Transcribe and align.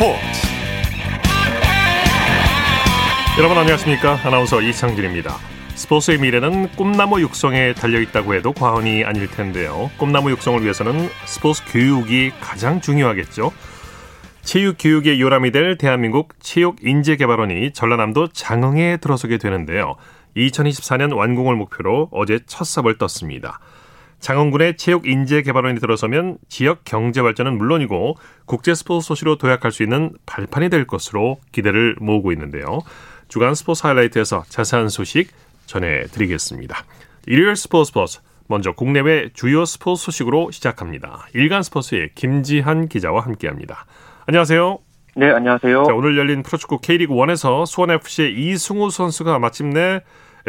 스포츠. 0.00 0.18
여러분 3.38 3.58
안녕하십니까? 3.58 4.18
아나운서 4.24 4.62
이창진입니다. 4.62 5.36
스포츠의 5.74 6.18
미래는 6.18 6.68
꿈나무 6.70 7.20
육성에 7.20 7.74
달려있다고 7.74 8.32
해도 8.32 8.54
과언이 8.54 9.04
아닐 9.04 9.30
텐데요. 9.30 9.90
꿈나무 9.98 10.30
육성을 10.30 10.62
위해서는 10.62 11.10
스포츠 11.26 11.62
교육이 11.70 12.32
가장 12.40 12.80
중요하겠죠. 12.80 13.52
체육 14.40 14.76
교육의 14.78 15.20
요람이 15.20 15.50
될 15.50 15.76
대한민국 15.76 16.32
체육인재개발원이 16.40 17.74
전라남도 17.74 18.28
장흥에 18.28 18.96
들어서게 18.96 19.36
되는데요. 19.36 19.96
2024년 20.34 21.14
완공을 21.14 21.56
목표로 21.56 22.08
어제 22.10 22.38
첫 22.46 22.64
삽을 22.64 22.96
떴습니다 22.96 23.60
장원군의 24.20 24.76
체육인재개발원이 24.76 25.80
들어서면 25.80 26.38
지역 26.48 26.84
경제 26.84 27.22
발전은 27.22 27.56
물론이고 27.56 28.16
국제 28.44 28.74
스포츠 28.74 29.06
소시로 29.08 29.36
도약할 29.36 29.72
수 29.72 29.82
있는 29.82 30.12
발판이 30.26 30.68
될 30.68 30.86
것으로 30.86 31.38
기대를 31.52 31.96
모으고 32.00 32.32
있는데요. 32.32 32.80
주간 33.28 33.54
스포츠 33.54 33.86
하이라이트에서 33.86 34.44
자세한 34.48 34.88
소식 34.88 35.30
전해드리겠습니다. 35.66 36.84
일요일 37.26 37.56
스포츠 37.56 37.88
스포츠 37.88 38.20
먼저 38.46 38.72
국내외 38.72 39.30
주요 39.32 39.64
스포츠 39.64 40.04
소식으로 40.04 40.50
시작합니다. 40.50 41.26
일간 41.34 41.62
스포츠의 41.62 42.10
김지한 42.14 42.88
기자와 42.88 43.22
함께합니다. 43.22 43.86
안녕하세요. 44.26 44.78
네, 45.16 45.30
안녕하세요. 45.30 45.84
자, 45.84 45.94
오늘 45.94 46.18
열린 46.18 46.42
프로축구 46.42 46.80
K리그 46.80 47.14
1에서 47.14 47.66
수원FC의 47.66 48.34
이승우 48.34 48.90
선수가 48.90 49.38
마침내 49.38 50.02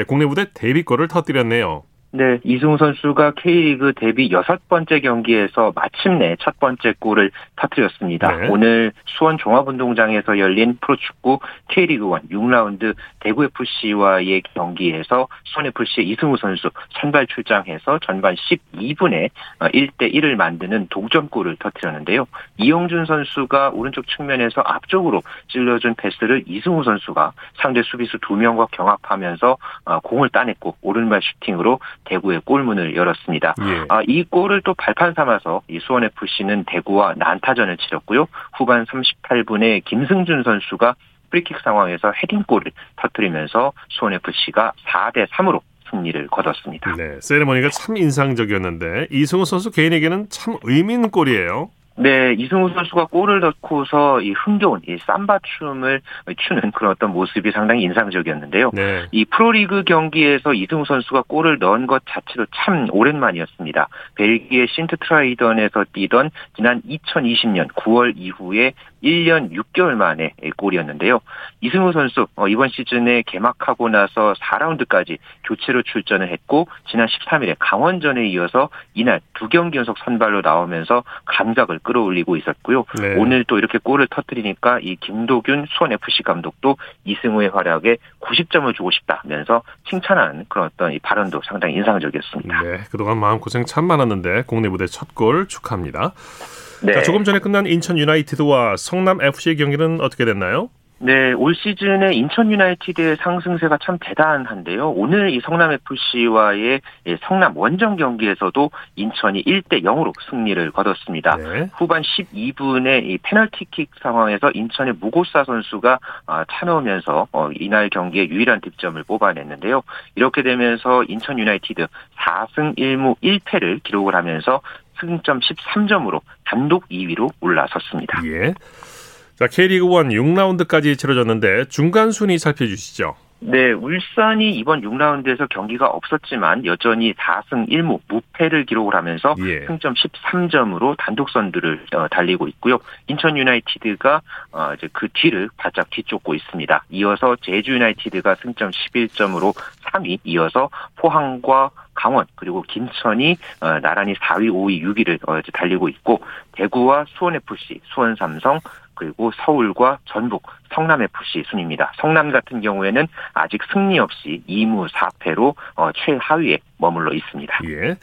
국내 0.07 0.25
무대 0.25 0.47
데뷔골을 0.53 1.07
터뜨렸네요. 1.07 1.83
네, 2.13 2.39
이승우 2.43 2.77
선수가 2.77 3.31
K리그 3.37 3.93
데뷔 3.93 4.29
여섯 4.31 4.67
번째 4.67 4.99
경기에서 4.99 5.71
마침내 5.73 6.35
첫 6.41 6.59
번째 6.59 6.93
골을 6.99 7.31
터뜨렸습니다. 7.55 8.35
네. 8.35 8.47
오늘 8.49 8.91
수원 9.05 9.37
종합운동장에서 9.37 10.37
열린 10.37 10.77
프로축구 10.81 11.39
K리그 11.69 12.05
1 12.29 12.37
6라운드 12.37 12.95
대구FC와의 13.21 14.41
경기에서 14.53 15.29
수원FC의 15.45 16.09
이승우 16.09 16.35
선수 16.35 16.69
선발 16.99 17.27
출장해서 17.27 17.99
전반 17.99 18.35
12분에 18.35 19.29
1대 19.59 20.13
1을 20.13 20.35
만드는 20.35 20.87
동점골을 20.89 21.55
터뜨렸는데요. 21.59 22.25
이영준 22.57 23.05
선수가 23.05 23.69
오른쪽 23.69 24.05
측면에서 24.07 24.59
앞쪽으로 24.61 25.21
찔러준 25.47 25.95
패스를 25.95 26.43
이승우 26.45 26.83
선수가 26.83 27.31
상대 27.61 27.81
수비수 27.83 28.17
두 28.19 28.35
명과 28.35 28.67
경합하면서 28.71 29.57
어, 29.85 29.99
공을 30.01 30.29
따냈고 30.29 30.75
오른발 30.81 31.21
슈팅으로 31.21 31.79
대구의 32.05 32.41
골문을 32.45 32.95
열었습니다. 32.95 33.55
예. 33.61 33.85
아, 33.89 34.01
이 34.07 34.23
골을 34.23 34.61
또 34.63 34.73
발판 34.73 35.13
삼아서 35.13 35.61
이 35.67 35.79
수원 35.81 36.03
FC는 36.03 36.65
대구와 36.65 37.15
난타전을 37.17 37.77
치렀고요. 37.77 38.27
후반 38.57 38.85
38분에 38.85 39.83
김승준 39.85 40.43
선수가 40.43 40.95
프리킥 41.29 41.57
상황에서 41.63 42.11
헤딩골을 42.11 42.71
터뜨리면서 42.97 43.73
수원 43.89 44.13
FC가 44.13 44.73
4대 44.87 45.27
3으로 45.29 45.61
승리를 45.89 46.27
거뒀습니다. 46.27 46.95
네, 46.95 47.19
세레머니가 47.21 47.69
참 47.69 47.97
인상적이었는데 47.97 49.07
이승우 49.11 49.45
선수 49.45 49.71
개인에게는 49.71 50.27
참 50.29 50.57
의미 50.63 50.93
있는 50.93 51.09
골이에요. 51.09 51.69
네, 52.01 52.33
이승우 52.33 52.71
선수가 52.73 53.05
골을 53.05 53.41
넣고서 53.41 54.21
이 54.21 54.31
흥겨운 54.31 54.81
이 54.87 54.97
삼바 55.05 55.37
춤을 55.43 56.01
추는 56.35 56.71
그런 56.71 56.93
어떤 56.93 57.11
모습이 57.11 57.51
상당히 57.51 57.83
인상적이었는데요. 57.83 58.71
네. 58.73 59.05
이 59.11 59.23
프로리그 59.25 59.83
경기에서 59.83 60.55
이승우 60.55 60.85
선수가 60.85 61.25
골을 61.27 61.59
넣은 61.59 61.85
것 61.85 62.01
자체도 62.09 62.47
참 62.55 62.87
오랜만이었습니다. 62.91 63.87
벨기에 64.15 64.65
신트 64.71 64.97
트라이던에서 64.97 65.85
뛰던 65.93 66.31
지난 66.55 66.81
2020년 66.81 67.67
9월 67.73 68.13
이후에 68.15 68.73
1년 69.03 69.51
6개월 69.51 69.93
만에 69.93 70.33
골이었는데요. 70.57 71.19
이승우 71.61 71.91
선수 71.91 72.27
어, 72.35 72.47
이번 72.47 72.69
시즌에 72.69 73.23
개막하고 73.25 73.89
나서 73.89 74.33
4라운드까지 74.33 75.17
교체로 75.43 75.81
출전을 75.83 76.29
했고 76.29 76.67
지난 76.89 77.07
13일에 77.07 77.55
강원전에 77.59 78.27
이어서 78.29 78.69
이날 78.93 79.21
두 79.33 79.49
경기 79.49 79.77
연속 79.77 79.97
선발로 79.99 80.41
나오면서 80.41 81.03
감각을 81.25 81.79
끌어올리고 81.91 82.37
있었고요. 82.37 82.85
네. 82.99 83.15
오늘 83.17 83.43
또 83.45 83.57
이렇게 83.57 83.77
골을 83.77 84.07
터뜨리니까 84.09 84.79
이 84.81 84.95
김도균 84.95 85.65
수원 85.69 85.91
FC 85.91 86.23
감독도 86.23 86.77
이승우의 87.05 87.49
활약에 87.49 87.97
90점을 88.21 88.73
주고 88.75 88.91
싶다면서 88.91 89.61
칭찬하는 89.89 90.45
그런 90.47 90.67
어떤 90.73 90.93
이 90.93 90.99
발언도 90.99 91.41
상당히 91.45 91.75
인상적이었습니다. 91.75 92.61
네, 92.61 92.79
그동안 92.89 93.17
마음 93.17 93.39
고생 93.39 93.65
참 93.65 93.85
많았는데 93.85 94.43
국내 94.47 94.69
무대 94.69 94.85
첫 94.87 95.11
골 95.13 95.47
축하합니다. 95.47 96.13
네. 96.83 96.93
자, 96.93 97.01
조금 97.03 97.23
전에 97.25 97.39
끝난 97.39 97.67
인천 97.67 97.97
유나이티드와 97.97 98.77
성남 98.77 99.21
FC의 99.21 99.57
경기는 99.57 99.99
어떻게 99.99 100.23
됐나요? 100.23 100.69
네, 101.03 101.33
올 101.33 101.55
시즌에 101.55 102.13
인천 102.13 102.51
유나이티드의 102.51 103.17
상승세가 103.17 103.79
참 103.81 103.97
대단한데요. 103.99 104.91
오늘 104.91 105.31
이 105.31 105.41
성남 105.41 105.71
FC와의 105.71 106.81
성남 107.27 107.57
원정 107.57 107.95
경기에서도 107.95 108.69
인천이 108.95 109.43
1대 109.43 109.83
0으로 109.83 110.13
승리를 110.29 110.69
거뒀습니다. 110.69 111.37
네. 111.37 111.69
후반 111.73 112.03
12분에 112.03 113.03
이 113.03 113.17
페널티킥 113.23 113.89
상황에서 113.99 114.51
인천의 114.53 114.93
무고사 115.01 115.43
선수가 115.43 115.97
아, 116.27 116.45
차넣으면서 116.51 117.27
어, 117.31 117.49
이날 117.59 117.89
경기에 117.89 118.29
유일한 118.29 118.61
득점을 118.61 119.01
뽑아냈는데요. 119.03 119.81
이렇게 120.13 120.43
되면서 120.43 121.03
인천 121.07 121.39
유나이티드 121.39 121.87
4승 122.19 122.77
1무 122.77 123.15
1패를 123.23 123.81
기록을 123.81 124.13
하면서 124.13 124.61
승점 124.99 125.39
13점으로 125.39 126.21
단독 126.45 126.87
2위로 126.89 127.31
올라섰습니다. 127.41 128.21
예. 128.25 128.53
자, 129.41 129.47
K리그 129.47 129.87
1 129.87 130.09
6라운드까지 130.19 130.99
치러졌는데 130.99 131.65
중간 131.69 132.11
순위 132.11 132.37
살펴주시죠. 132.37 133.15
네, 133.39 133.71
울산이 133.71 134.51
이번 134.51 134.81
6라운드에서 134.81 135.49
경기가 135.49 135.87
없었지만 135.87 136.63
여전히 136.67 137.11
4승 137.15 137.67
1무 137.67 138.01
무패를 138.07 138.65
기록을 138.65 138.93
하면서 138.93 139.33
예. 139.39 139.65
승점 139.65 139.95
13점으로 139.95 140.95
단독 140.99 141.31
선두를 141.31 141.87
어, 141.95 142.07
달리고 142.09 142.47
있고요. 142.49 142.77
인천 143.07 143.35
유나이티드가 143.35 144.21
어, 144.51 144.73
이제 144.77 144.87
그 144.93 145.07
뒤를 145.11 145.49
바짝 145.57 145.89
뒤쫓고 145.89 146.35
있습니다. 146.35 146.83
이어서 146.91 147.35
제주 147.41 147.71
유나이티드가 147.73 148.35
승점 148.43 148.69
11점으로 148.69 149.55
3위, 149.85 150.19
이어서 150.23 150.69
포항과 150.97 151.71
강원 151.95 152.25
그리고 152.35 152.61
김천이 152.61 153.37
어, 153.61 153.79
나란히 153.79 154.13
4위, 154.13 154.51
5위, 154.51 154.83
6위를 154.83 155.41
달리고 155.51 155.89
있고 155.89 156.21
대구와 156.53 157.05
수원 157.09 157.35
FC, 157.35 157.81
수원 157.85 158.15
삼성 158.15 158.59
그리고 159.01 159.31
서울과 159.31 159.97
전북, 160.05 160.43
성남 160.73 161.01
FC 161.01 161.43
순입니다. 161.49 161.91
성남 161.97 162.31
같은 162.31 162.61
경우에는 162.61 163.07
아직 163.33 163.61
승리 163.71 163.99
없이 163.99 164.41
2무 164.47 164.89
4패로 164.89 165.55
어, 165.75 165.89
최하위에 165.93 166.59
머물러 166.77 167.13
있습니다. 167.13 167.59
예. 167.65 167.95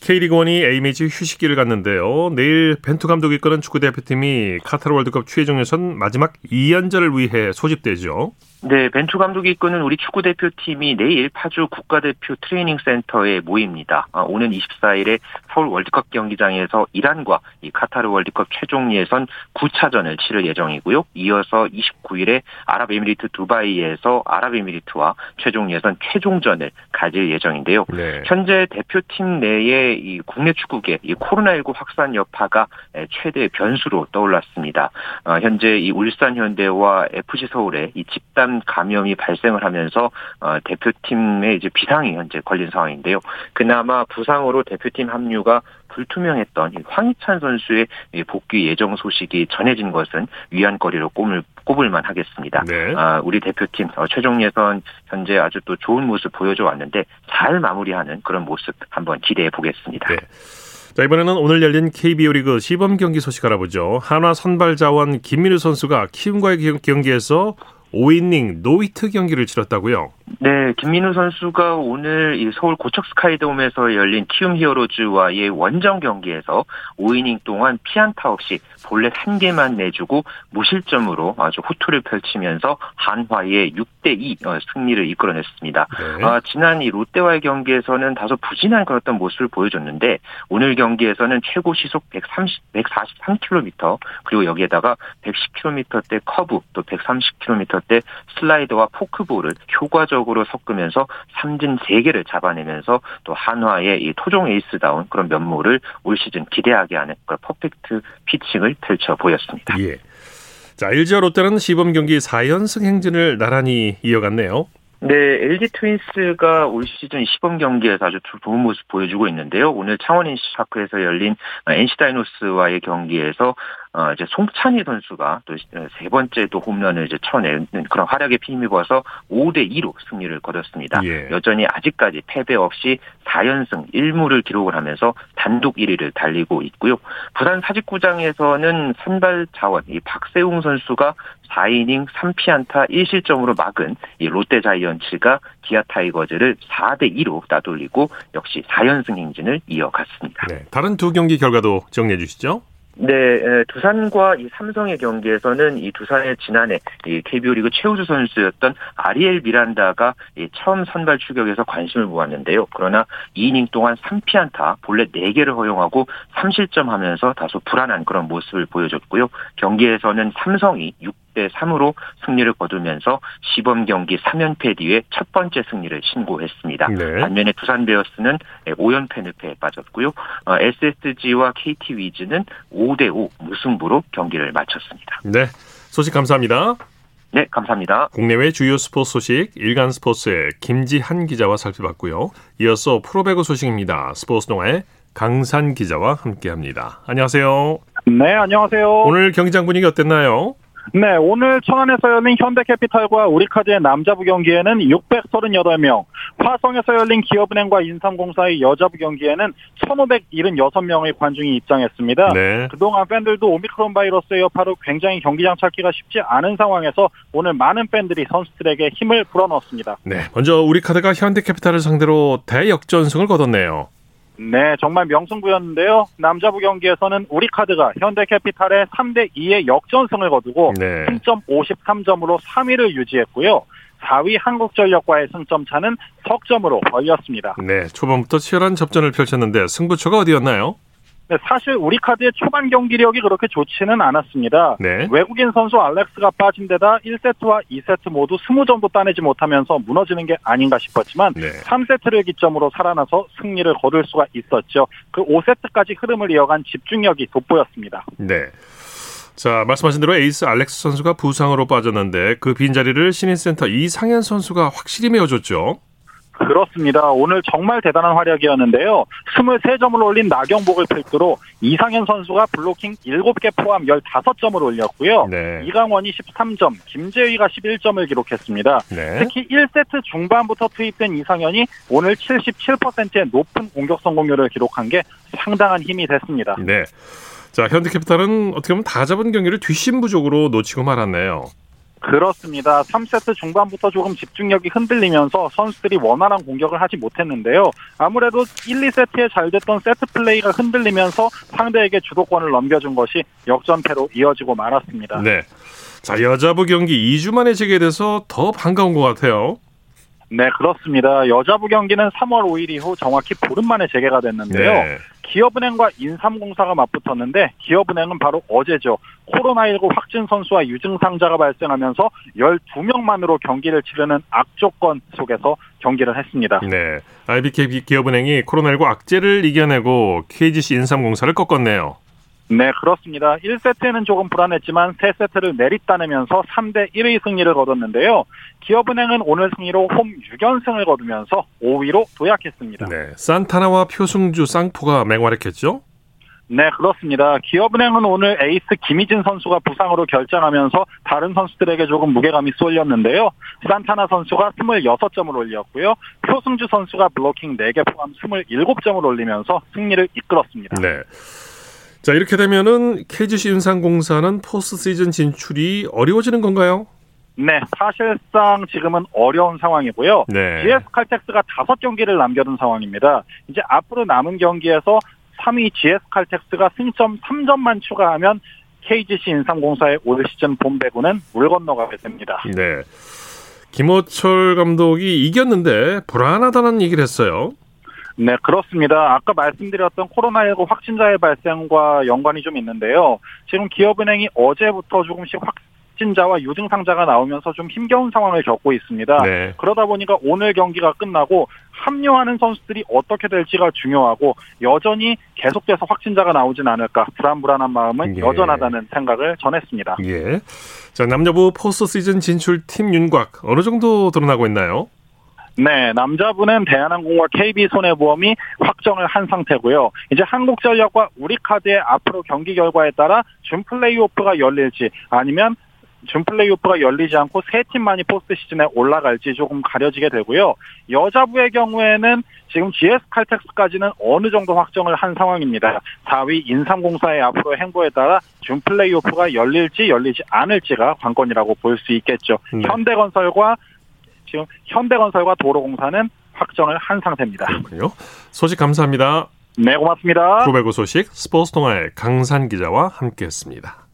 K리그1이 0.00 0.64
A매치 0.64 1.04
휴식기를 1.04 1.56
갔는데요. 1.56 2.30
내일 2.34 2.76
벤투 2.84 3.06
감독이 3.06 3.36
이끄는 3.36 3.60
축구대표팀이 3.60 4.58
카타르 4.64 4.94
월드컵 4.94 5.26
최종 5.26 5.60
예선 5.60 5.96
마지막 5.96 6.32
2연전을 6.50 7.16
위해 7.16 7.52
소집되죠. 7.52 8.32
네, 8.66 8.88
벤투 8.88 9.18
감독이 9.18 9.50
이끄는 9.50 9.82
우리 9.82 9.98
축구 9.98 10.22
대표팀이 10.22 10.96
내일 10.96 11.28
파주 11.28 11.68
국가대표 11.70 12.34
트레이닝 12.40 12.78
센터에 12.82 13.40
모입니다. 13.40 14.06
아, 14.10 14.22
오는 14.22 14.50
24일에 14.50 15.18
서울 15.52 15.66
월드컵 15.66 16.08
경기장에서 16.08 16.86
이란과 16.94 17.40
이 17.60 17.70
카타르 17.70 18.08
월드컵 18.08 18.48
최종 18.58 18.94
예선 18.94 19.26
9차전을 19.52 20.18
치를 20.18 20.46
예정이고요. 20.46 21.04
이어서 21.12 21.68
29 21.70 22.13
일에 22.16 22.42
아랍에미리트 22.66 23.28
두바이에서 23.32 24.22
아랍에미리트와 24.24 25.14
최종 25.38 25.70
예선 25.70 25.96
최종전을 26.12 26.70
가질 26.92 27.30
예정인데요. 27.30 27.84
네. 27.90 28.22
현재 28.26 28.66
대표팀 28.70 29.40
내에 29.40 29.94
이 29.94 30.20
국내 30.24 30.52
축구계 30.52 30.98
이 31.02 31.14
코로나19 31.14 31.72
확산 31.74 32.14
여파가 32.14 32.66
최대 33.10 33.48
변수로 33.48 34.06
떠올랐습니다. 34.12 34.90
어, 35.24 35.38
현재 35.40 35.78
이 35.78 35.90
울산 35.90 36.36
현대와 36.36 37.08
FC 37.12 37.48
서울의 37.50 37.92
이 37.94 38.04
집단 38.04 38.60
감염이 38.66 39.14
발생을 39.14 39.64
하면서 39.64 40.10
어, 40.40 40.58
대표팀의 40.64 41.56
이제 41.56 41.68
비상이 41.72 42.14
현재 42.14 42.40
걸린 42.44 42.70
상황인데요. 42.70 43.20
그나마 43.52 44.04
부상으로 44.04 44.62
대표팀 44.62 45.08
합류가 45.08 45.62
불투명했던 45.94 46.74
황희찬 46.86 47.40
선수의 47.40 47.86
복귀 48.26 48.66
예정 48.66 48.96
소식이 48.96 49.46
전해진 49.50 49.92
것은 49.92 50.26
위안거리로 50.50 51.10
꼽을, 51.10 51.42
꼽을만 51.64 52.04
하겠습니다. 52.04 52.62
네. 52.66 52.94
아, 52.96 53.20
우리 53.24 53.40
대표팀 53.40 53.88
어, 53.96 54.06
최종 54.08 54.42
예선 54.42 54.82
현재 55.06 55.38
아주 55.38 55.60
또 55.64 55.76
좋은 55.76 56.06
모습 56.06 56.32
보여줘 56.32 56.64
왔는데 56.64 57.04
잘 57.30 57.60
마무리하는 57.60 58.20
그런 58.22 58.44
모습 58.44 58.74
한번 58.90 59.20
기대해 59.20 59.50
보겠습니다. 59.50 60.08
네. 60.08 60.16
자, 60.94 61.02
이번에는 61.02 61.36
오늘 61.38 61.60
열린 61.62 61.90
KBO 61.90 62.32
리그 62.32 62.60
시범 62.60 62.96
경기 62.96 63.18
소식 63.18 63.44
알아보죠. 63.44 63.98
한화 64.00 64.32
선발 64.32 64.76
자원 64.76 65.20
김민우 65.20 65.58
선수가 65.58 66.08
키움과의 66.12 66.78
경기에서 66.82 67.56
5이닝 67.94 68.62
노히트 68.62 69.10
경기를 69.10 69.46
치렀다고요? 69.46 70.12
네, 70.40 70.72
김민우 70.78 71.12
선수가 71.14 71.76
오늘 71.76 72.36
이 72.38 72.50
서울 72.58 72.76
고척 72.76 73.06
스카이돔에서 73.06 73.94
열린 73.94 74.26
키움 74.28 74.56
히어로즈와의 74.56 75.50
원정 75.50 76.00
경기에서 76.00 76.64
5이닝 76.98 77.44
동안 77.44 77.78
피안타 77.84 78.30
없이 78.30 78.58
볼넷 78.84 79.12
한 79.14 79.38
개만 79.38 79.76
내주고 79.76 80.24
무실점으로 80.50 81.36
아주 81.38 81.60
호투를 81.60 82.00
펼치면서 82.02 82.78
한화의 82.96 83.72
6대2 83.72 84.46
어, 84.46 84.58
승리를 84.72 85.06
이끌어냈습니다. 85.10 85.86
네. 86.18 86.24
아, 86.24 86.40
지난 86.40 86.82
이 86.82 86.90
롯데와의 86.90 87.40
경기에서는 87.40 88.14
다소 88.14 88.36
부진한 88.36 88.84
그런 88.84 88.98
어떤 88.98 89.16
모습을 89.16 89.48
보여줬는데 89.48 90.18
오늘 90.48 90.74
경기에서는 90.74 91.40
최고 91.44 91.74
시속 91.74 92.08
130, 92.10 92.72
143km 92.72 93.98
그리고 94.24 94.44
여기에다가 94.44 94.96
110km대 95.22 96.20
커브 96.24 96.60
또 96.72 96.82
130km 96.82 97.83
대 97.88 98.00
슬라이더와 98.38 98.88
포크볼을 98.92 99.52
효과적으로 99.80 100.44
섞으면서 100.44 101.06
삼진 101.40 101.78
3개를 101.78 102.26
잡아내면서 102.28 103.00
또 103.24 103.34
한화의 103.34 104.02
이 104.02 104.12
토종 104.16 104.48
에이스다운 104.48 105.06
그런 105.08 105.28
면모를 105.28 105.80
올 106.02 106.16
시즌 106.16 106.44
기대하게 106.46 106.96
하는 106.96 107.14
그런 107.26 107.38
퍼펙트 107.42 108.00
피칭을 108.26 108.76
펼쳐 108.80 109.16
보였습니다. 109.16 109.78
예. 109.80 109.98
자, 110.76 110.90
LG와 110.90 111.20
롯데는 111.20 111.58
시범 111.58 111.92
경기 111.92 112.18
4연승 112.18 112.84
행진을 112.84 113.38
나란히 113.38 113.96
이어갔네요. 114.02 114.66
네, 115.00 115.14
LG 115.14 115.68
트윈스가 115.74 116.66
올 116.66 116.84
시즌 116.86 117.26
시범 117.26 117.58
경기에서 117.58 118.06
아주 118.06 118.20
좋은 118.42 118.58
모습 118.60 118.88
보여주고 118.88 119.28
있는데요. 119.28 119.70
오늘 119.70 119.98
창원 119.98 120.26
NC파크에서 120.26 121.02
열린 121.02 121.36
NC 121.68 121.96
다이노스와의 121.98 122.80
경기에서 122.80 123.54
어, 123.94 124.12
이제 124.12 124.26
송찬희 124.28 124.84
선수가 124.84 125.42
또 125.46 125.54
세 125.98 126.08
번째 126.08 126.46
또 126.50 126.58
홈런을 126.58 127.06
이제 127.06 127.18
쳐내는 127.22 127.66
그런 127.90 128.06
활약에 128.06 128.38
힘입어서 128.42 129.02
5대 129.30 129.70
2로 129.70 129.94
승리를 130.08 130.38
거뒀습니다. 130.40 131.00
예. 131.04 131.28
여전히 131.30 131.66
아직까지 131.66 132.22
패배 132.26 132.54
없이 132.54 132.98
4연승 133.24 133.92
1무를 133.92 134.44
기록을 134.44 134.74
하면서 134.74 135.14
단독 135.36 135.76
1위를 135.76 136.12
달리고 136.14 136.62
있고요. 136.62 136.96
부산 137.34 137.60
사직구장에서는 137.62 138.94
선발 139.04 139.46
자원 139.52 139.82
이 139.88 140.00
박세웅 140.00 140.60
선수가 140.60 141.14
4이닝 141.50 142.06
3피안타 142.08 142.90
1실점으로 142.90 143.56
막은 143.56 143.96
이 144.18 144.28
롯데 144.28 144.60
자이언츠가 144.60 145.40
기아 145.62 145.82
타이거즈를 145.88 146.56
4대 146.68 147.14
2로 147.16 147.46
따돌리고 147.48 148.10
역시 148.34 148.62
4연승 148.68 149.16
행진을 149.16 149.60
이어갔습니다. 149.66 150.46
네, 150.48 150.64
다른 150.70 150.96
두 150.96 151.12
경기 151.12 151.38
결과도 151.38 151.82
정리해 151.90 152.18
주시죠. 152.18 152.62
네, 152.96 153.64
두산과 153.68 154.36
이 154.36 154.48
삼성의 154.52 154.98
경기에서는 154.98 155.78
이 155.78 155.90
두산의 155.92 156.36
지난해 156.38 156.78
이 157.06 157.22
KBO 157.24 157.54
리그 157.54 157.70
최우수 157.72 158.04
선수였던 158.04 158.74
아리엘 158.94 159.40
미란다가 159.42 160.14
이 160.36 160.48
처음 160.54 160.84
선발 160.84 161.18
출격에서 161.18 161.64
관심을 161.64 162.06
모았는데요. 162.06 162.66
그러나 162.74 163.04
2이닝 163.36 163.70
동안 163.72 163.96
3피안타, 163.96 164.76
본래 164.82 165.06
4개를 165.06 165.56
허용하고 165.56 166.06
3실점 166.34 166.88
하면서 166.88 167.32
다소 167.32 167.60
불안한 167.64 168.04
그런 168.04 168.28
모습을 168.28 168.66
보여줬고요. 168.66 169.28
경기에서는 169.56 170.32
삼성이 170.36 170.94
6 171.02 171.14
6 171.14 171.23
대 171.34 171.48
3으로 171.48 171.94
승리를 172.24 172.52
거두면서 172.54 173.20
시범 173.42 173.84
경기 173.86 174.16
3연패 174.18 174.78
뒤에 174.78 175.02
첫 175.10 175.30
번째 175.32 175.62
승리를 175.68 176.00
신고했습니다. 176.04 176.88
네. 176.88 177.20
반면에 177.20 177.52
두산 177.52 177.84
베어스는 177.86 178.38
5연패 178.66 179.22
늪에 179.22 179.56
빠졌고요. 179.60 180.12
SSG와 180.46 181.52
KT 181.56 181.96
위즈는 181.96 182.44
5대 182.72 183.14
5 183.14 183.28
무승부로 183.40 184.02
경기를 184.12 184.52
마쳤습니다. 184.52 185.20
네. 185.24 185.46
소식 185.90 186.12
감사합니다. 186.14 186.74
네, 187.32 187.46
감사합니다. 187.50 188.08
국내외 188.12 188.52
주요 188.52 188.76
스포츠 188.76 189.10
소식 189.10 189.50
일간 189.56 189.90
스포츠의 189.90 190.50
김지한 190.60 191.26
기자와 191.26 191.56
살펴봤고요. 191.56 192.30
이어서 192.60 193.02
프로배구 193.04 193.42
소식입니다. 193.42 194.12
스포츠 194.14 194.46
동아의 194.46 194.84
강산 195.14 195.74
기자와 195.74 196.14
함께합니다. 196.14 197.00
안녕하세요. 197.06 197.78
네, 198.06 198.34
안녕하세요. 198.34 199.02
오늘 199.02 199.32
경기장 199.32 199.66
분위기 199.66 199.84
어땠나요? 199.84 200.54
네, 200.92 201.16
오늘 201.16 201.60
청안에서 201.62 202.08
열린 202.08 202.36
현대캐피탈과 202.38 203.26
우리카드의 203.28 203.80
남자부 203.80 204.24
경기에는 204.24 204.78
638명, 204.78 206.04
화성에서 206.38 206.94
열린 206.98 207.22
기업은행과 207.22 207.80
인삼공사의 207.80 208.60
여자부 208.60 208.98
경기에는 208.98 209.52
1576명의 209.84 211.16
관중이 211.18 211.56
입장했습니다. 211.56 212.28
네. 212.34 212.68
그동안 212.70 213.06
팬들도 213.06 213.48
오미크론 213.48 213.94
바이러스의 213.94 214.42
여파로 214.42 214.76
굉장히 214.84 215.20
경기장 215.20 215.56
찾기가 215.60 215.90
쉽지 215.92 216.20
않은 216.20 216.56
상황에서 216.56 217.08
오늘 217.32 217.54
많은 217.54 217.86
팬들이 217.88 218.26
선수들에게 218.28 218.90
힘을 218.94 219.24
불어넣었습니다. 219.24 219.96
네, 220.04 220.22
먼저 220.34 220.60
우리카드가 220.60 221.14
현대캐피탈을 221.14 221.80
상대로 221.80 222.42
대역전승을 222.46 223.26
거뒀네요. 223.26 223.88
네, 224.36 224.76
정말 224.80 225.06
명승부였는데요. 225.06 226.06
남자부 226.18 226.58
경기에서는 226.58 227.26
우리카드가 227.28 227.92
현대캐피탈의 228.00 228.86
3대 228.86 229.30
2의 229.36 229.66
역전승을 229.66 230.30
거두고 230.30 230.74
네. 230.78 231.06
승점 231.06 231.40
53점으로 231.48 232.40
3위를 232.40 232.94
유지했고요. 232.94 233.62
4위 234.02 234.36
한국전력과의 234.40 235.28
승점 235.32 235.64
차는 235.64 235.96
석점으로 236.28 236.80
벌렸습니다. 236.90 237.54
네, 237.62 237.86
초반부터 237.86 238.38
치열한 238.38 238.74
접전을 238.74 239.12
펼쳤는데 239.12 239.66
승부처가 239.66 240.18
어디였나요? 240.18 240.76
네, 241.28 241.38
사실 241.48 241.74
우리 241.74 241.96
카드의 241.98 242.32
초반 242.34 242.68
경기력이 242.68 243.20
그렇게 243.20 243.46
좋지는 243.48 244.00
않았습니다. 244.00 244.76
네. 244.78 245.08
외국인 245.10 245.50
선수 245.52 245.78
알렉스가 245.78 246.32
빠진 246.36 246.68
데다 246.68 246.98
1세트와 246.98 247.62
2세트 247.70 248.10
모두 248.10 248.36
20점도 248.36 248.92
따내지 248.92 249.22
못하면서 249.22 249.78
무너지는 249.78 250.26
게 250.26 250.36
아닌가 250.42 250.78
싶었지만 250.78 251.32
네. 251.34 251.48
3세트를 251.62 252.26
기점으로 252.26 252.70
살아나서 252.76 253.26
승리를 253.40 253.72
거둘 253.80 254.04
수가 254.04 254.26
있었죠. 254.34 254.86
그 255.10 255.24
5세트까지 255.24 255.96
흐름을 255.98 256.30
이어간 256.30 256.62
집중력이 256.66 257.28
돋보였습니다. 257.32 258.04
네. 258.18 258.46
자, 259.34 259.64
말씀하신 259.66 260.00
대로 260.00 260.14
에이스 260.14 260.44
알렉스 260.44 260.82
선수가 260.82 261.14
부상으로 261.14 261.66
빠졌는데 261.66 262.36
그 262.38 262.54
빈자리를 262.54 263.12
신인센터 263.12 263.66
이상현 263.66 264.22
선수가 264.22 264.64
확실히 264.64 265.08
메워줬죠. 265.08 265.80
그렇습니다. 266.34 267.10
오늘 267.10 267.42
정말 267.50 267.80
대단한 267.80 268.16
활약이었는데요. 268.16 269.04
23점을 269.36 270.02
올린 270.04 270.28
나경복을 270.28 270.86
필두로 270.92 271.38
이상현 271.60 272.06
선수가 272.06 272.46
블로킹 272.52 272.96
7개 272.96 273.54
포함 273.56 273.86
15점을 273.86 274.60
올렸고요. 274.60 275.26
네. 275.26 275.62
이강원이 275.64 276.12
13점, 276.12 276.74
김재휘가 276.86 277.48
11점을 277.48 278.06
기록했습니다. 278.08 278.80
네. 278.90 279.18
특히 279.20 279.46
1세트 279.48 280.02
중반부터 280.04 280.68
투입된 280.68 281.16
이상현이 281.18 281.66
오늘 281.88 282.14
77%의 282.16 283.26
높은 283.32 283.70
공격 283.70 284.00
성공률을 284.02 284.48
기록한 284.48 284.88
게 284.88 285.02
상당한 285.36 285.80
힘이 285.80 286.06
됐습니다. 286.06 286.56
네. 286.58 286.84
자, 287.52 287.68
현대캐피탈은 287.68 288.54
어떻게 288.56 288.74
보면 288.74 288.82
다 288.82 289.04
잡은 289.04 289.30
경기를 289.30 289.60
뒷심부족으로 289.60 290.48
놓치고 290.48 290.82
말았네요. 290.82 291.44
그렇습니다. 292.10 292.82
3세트 292.82 293.34
중반부터 293.34 293.90
조금 293.90 294.14
집중력이 294.14 294.68
흔들리면서 294.72 295.48
선수들이 295.52 295.96
원활한 295.96 296.44
공격을 296.44 296.80
하지 296.80 296.96
못했는데요. 296.96 297.70
아무래도 297.98 298.44
1, 298.68 298.80
2세트에 298.80 299.32
잘 299.32 299.50
됐던 299.50 299.80
세트 299.80 300.06
플레이가 300.12 300.50
흔들리면서 300.50 301.28
상대에게 301.56 302.00
주도권을 302.00 302.50
넘겨준 302.50 302.94
것이 302.94 303.22
역전패로 303.46 304.10
이어지고 304.14 304.54
말았습니다. 304.54 305.22
네. 305.22 305.42
자, 306.02 306.20
여자부 306.22 306.66
경기 306.66 307.16
2주 307.16 307.32
만에 307.32 307.54
재개돼서 307.54 308.26
더 308.28 308.50
반가운 308.52 308.92
것 308.92 309.00
같아요. 309.00 309.56
네, 310.30 310.48
그렇습니다. 310.56 311.28
여자부 311.28 311.68
경기는 311.68 312.08
3월 312.10 312.44
5일 312.44 312.70
이후 312.70 312.96
정확히 312.96 313.34
보름 313.34 313.68
만에 313.68 313.86
재개가 313.92 314.20
됐는데요. 314.20 314.72
네. 314.72 314.98
기업은행과 315.22 315.90
인삼공사가 315.98 316.74
맞붙었는데 316.74 317.52
기업은행은 317.58 318.18
바로 318.18 318.42
어제죠. 318.48 318.98
코로나19 319.32 319.94
확진 319.94 320.26
선수와 320.28 320.66
유증상자가 320.66 321.36
발생하면서 321.36 322.10
12명만으로 322.36 323.40
경기를 323.40 323.82
치르는 323.82 324.20
악조건 324.30 325.00
속에서 325.16 325.56
경기를 325.78 326.16
했습니다. 326.18 326.60
네. 326.60 326.98
IBK 327.26 327.84
기업은행이 327.86 328.42
코로나19 328.42 328.84
악재를 328.84 329.44
이겨내고 329.46 330.24
KGC 330.28 330.74
인삼공사를 330.74 331.32
꺾었네요. 331.32 331.96
네, 332.48 332.70
그렇습니다. 332.80 333.36
1세트에는 333.36 334.04
조금 334.04 334.28
불안했지만 334.28 334.94
3세트를 334.94 335.56
내리따내면서 335.56 336.42
3대 336.42 336.94
1의 336.94 337.22
승리를 337.24 337.52
거뒀는데요. 337.54 338.24
기업은행은 338.60 339.22
오늘 339.24 339.50
승리로 339.56 339.88
홈 339.88 340.14
6연승을 340.38 340.84
거두면서 340.84 341.46
5위로 341.62 342.06
도약했습니다. 342.18 342.86
네, 342.86 343.12
산타나와 343.16 343.86
표승주 343.86 344.46
쌍포가 344.46 345.04
맹활약했죠? 345.06 345.80
네, 346.46 346.68
그렇습니다. 346.76 347.38
기업은행은 347.38 348.04
오늘 348.04 348.36
에이스 348.38 348.66
김희진 348.86 349.22
선수가 349.22 349.60
부상으로 349.60 350.04
결장하면서 350.04 350.84
다른 351.04 351.32
선수들에게 351.32 351.86
조금 351.86 352.12
무게감이 352.12 352.52
쏠렸는데요. 352.56 353.30
산타나 353.66 354.06
선수가 354.08 354.52
26점을 354.58 355.34
올렸고요. 355.34 355.94
표승주 356.20 356.66
선수가 356.70 357.08
블로킹 357.14 357.56
4개 357.56 357.82
포함 357.94 358.12
27점을 358.12 359.02
올리면서 359.02 359.62
승리를 359.72 360.08
이끌었습니다. 360.14 360.76
네. 360.82 361.00
자, 362.04 362.12
이렇게 362.12 362.36
되면은 362.36 363.04
KGC 363.08 363.48
인삼공사는 363.48 364.42
포스트 364.42 364.76
시즌 364.76 365.10
진출이 365.10 365.88
어려워지는 365.90 366.42
건가요? 366.42 366.86
네, 367.34 367.58
사실상 367.78 368.66
지금은 368.70 369.06
어려운 369.14 369.56
상황이고요. 369.56 370.26
네. 370.28 370.62
GS 370.64 370.84
칼텍스가 370.92 371.42
다섯 371.56 371.80
경기를 371.80 372.18
남겨둔 372.18 372.58
상황입니다. 372.58 373.24
이제 373.48 373.62
앞으로 373.70 374.04
남은 374.04 374.36
경기에서 374.36 374.98
3위 375.40 375.72
GS 375.72 376.00
칼텍스가 376.10 376.68
승점 376.76 377.18
3점만 377.20 377.80
추가하면 377.80 378.40
KGC 378.82 379.30
인삼공사의 379.30 380.00
올 380.04 380.22
시즌 380.28 380.56
본 380.56 380.78
배구는 380.78 381.22
물 381.32 381.48
건너가게 381.48 381.96
됩니다. 381.96 382.42
네. 382.54 382.82
김호철 383.72 384.56
감독이 384.56 385.26
이겼는데 385.26 386.00
불안하다는 386.06 386.82
얘기를 386.82 387.02
했어요. 387.02 387.52
네, 388.16 388.36
그렇습니다. 388.42 389.14
아까 389.14 389.32
말씀드렸던 389.34 390.08
코로나19 390.08 390.68
확진자의 390.68 391.18
발생과 391.18 392.06
연관이 392.06 392.42
좀 392.42 392.56
있는데요. 392.56 393.18
지금 393.50 393.68
기업은행이 393.68 394.28
어제부터 394.34 395.02
조금씩 395.02 395.40
확 395.42 395.54
확진자와 395.94 396.42
유증상자가 396.42 397.04
나오면서 397.04 397.52
좀 397.52 397.68
힘겨운 397.68 398.10
상황을 398.12 398.42
겪고 398.42 398.72
있습니다. 398.72 399.22
네. 399.22 399.54
그러다 399.56 399.86
보니까 399.86 400.18
오늘 400.22 400.52
경기가 400.52 400.92
끝나고 400.94 401.48
합류하는 401.70 402.38
선수들이 402.38 402.84
어떻게 402.88 403.28
될지가 403.28 403.70
중요하고 403.74 404.36
여전히 404.62 405.16
계속돼서 405.34 405.86
확진자가 405.88 406.32
나오진 406.32 406.68
않을까 406.68 407.06
불안불안한 407.16 407.70
마음은 407.70 408.16
예. 408.16 408.20
여전하다는 408.20 408.88
생각을 408.92 409.36
전했습니다. 409.40 409.96
예. 410.04 410.40
자 410.92 411.06
남자부 411.06 411.52
포스트 411.52 411.86
시즌 411.86 412.20
진출 412.20 412.66
팀 412.66 412.94
윤곽 412.94 413.44
어느 413.44 413.62
정도 413.62 414.10
드러나고 414.10 414.46
있나요? 414.46 414.88
네, 415.56 415.92
남자분은 415.92 416.64
대한항공과 416.64 417.28
KB손해보험이 417.28 418.34
확정을 418.58 419.06
한 419.06 419.26
상태고요. 419.26 419.90
이제 420.10 420.22
한국전력과 420.24 421.10
우리카드의 421.16 421.78
앞으로 421.78 422.22
경기 422.22 422.54
결과에 422.54 422.90
따라 422.90 423.22
준 423.42 423.62
플레이오프가 423.62 424.38
열릴지 424.38 424.90
아니면 425.10 425.54
준 426.06 426.24
플레이오프가 426.24 426.80
열리지 426.80 427.16
않고 427.16 427.42
세 427.50 427.62
팀만이 427.72 428.02
포스트 428.04 428.34
시즌에 428.34 428.66
올라갈지 428.74 429.32
조금 429.34 429.62
가려지게 429.62 430.10
되고요. 430.10 430.54
여자부의 430.90 431.50
경우에는 431.50 432.22
지금 432.52 432.70
GS 432.72 432.98
칼텍스까지는 433.10 433.90
어느 434.00 434.30
정도 434.30 434.54
확정을 434.54 434.94
한 434.94 435.14
상황입니다. 435.14 435.80
4위 436.04 436.42
인삼공사의 436.46 437.22
앞으로 437.22 437.56
행보에 437.56 437.90
따라 437.90 438.20
준 438.40 438.60
플레이오프가 438.60 439.32
열릴지 439.32 439.88
열리지 439.88 440.22
않을지가 440.30 440.94
관건이라고 441.00 441.54
볼 441.62 441.78
수 441.78 441.92
있겠죠. 441.92 442.38
네. 442.52 442.62
현대건설과 442.66 443.56
지금 444.34 444.46
현대건설과 444.64 445.36
도로공사는 445.38 446.10
확정을 446.32 446.76
한 446.78 447.00
상태입니다. 447.04 447.46
그렇군요. 447.46 447.92
소식 448.32 448.58
감사합니다. 448.58 449.28
네, 449.56 449.76
고맙습니다. 449.76 450.38
프로배구 450.38 450.72
소식 450.72 451.06
스포츠 451.12 451.52
동아의 451.52 451.90
강산 451.94 452.48
기자와 452.48 452.88
함께했습니다. 452.88 453.86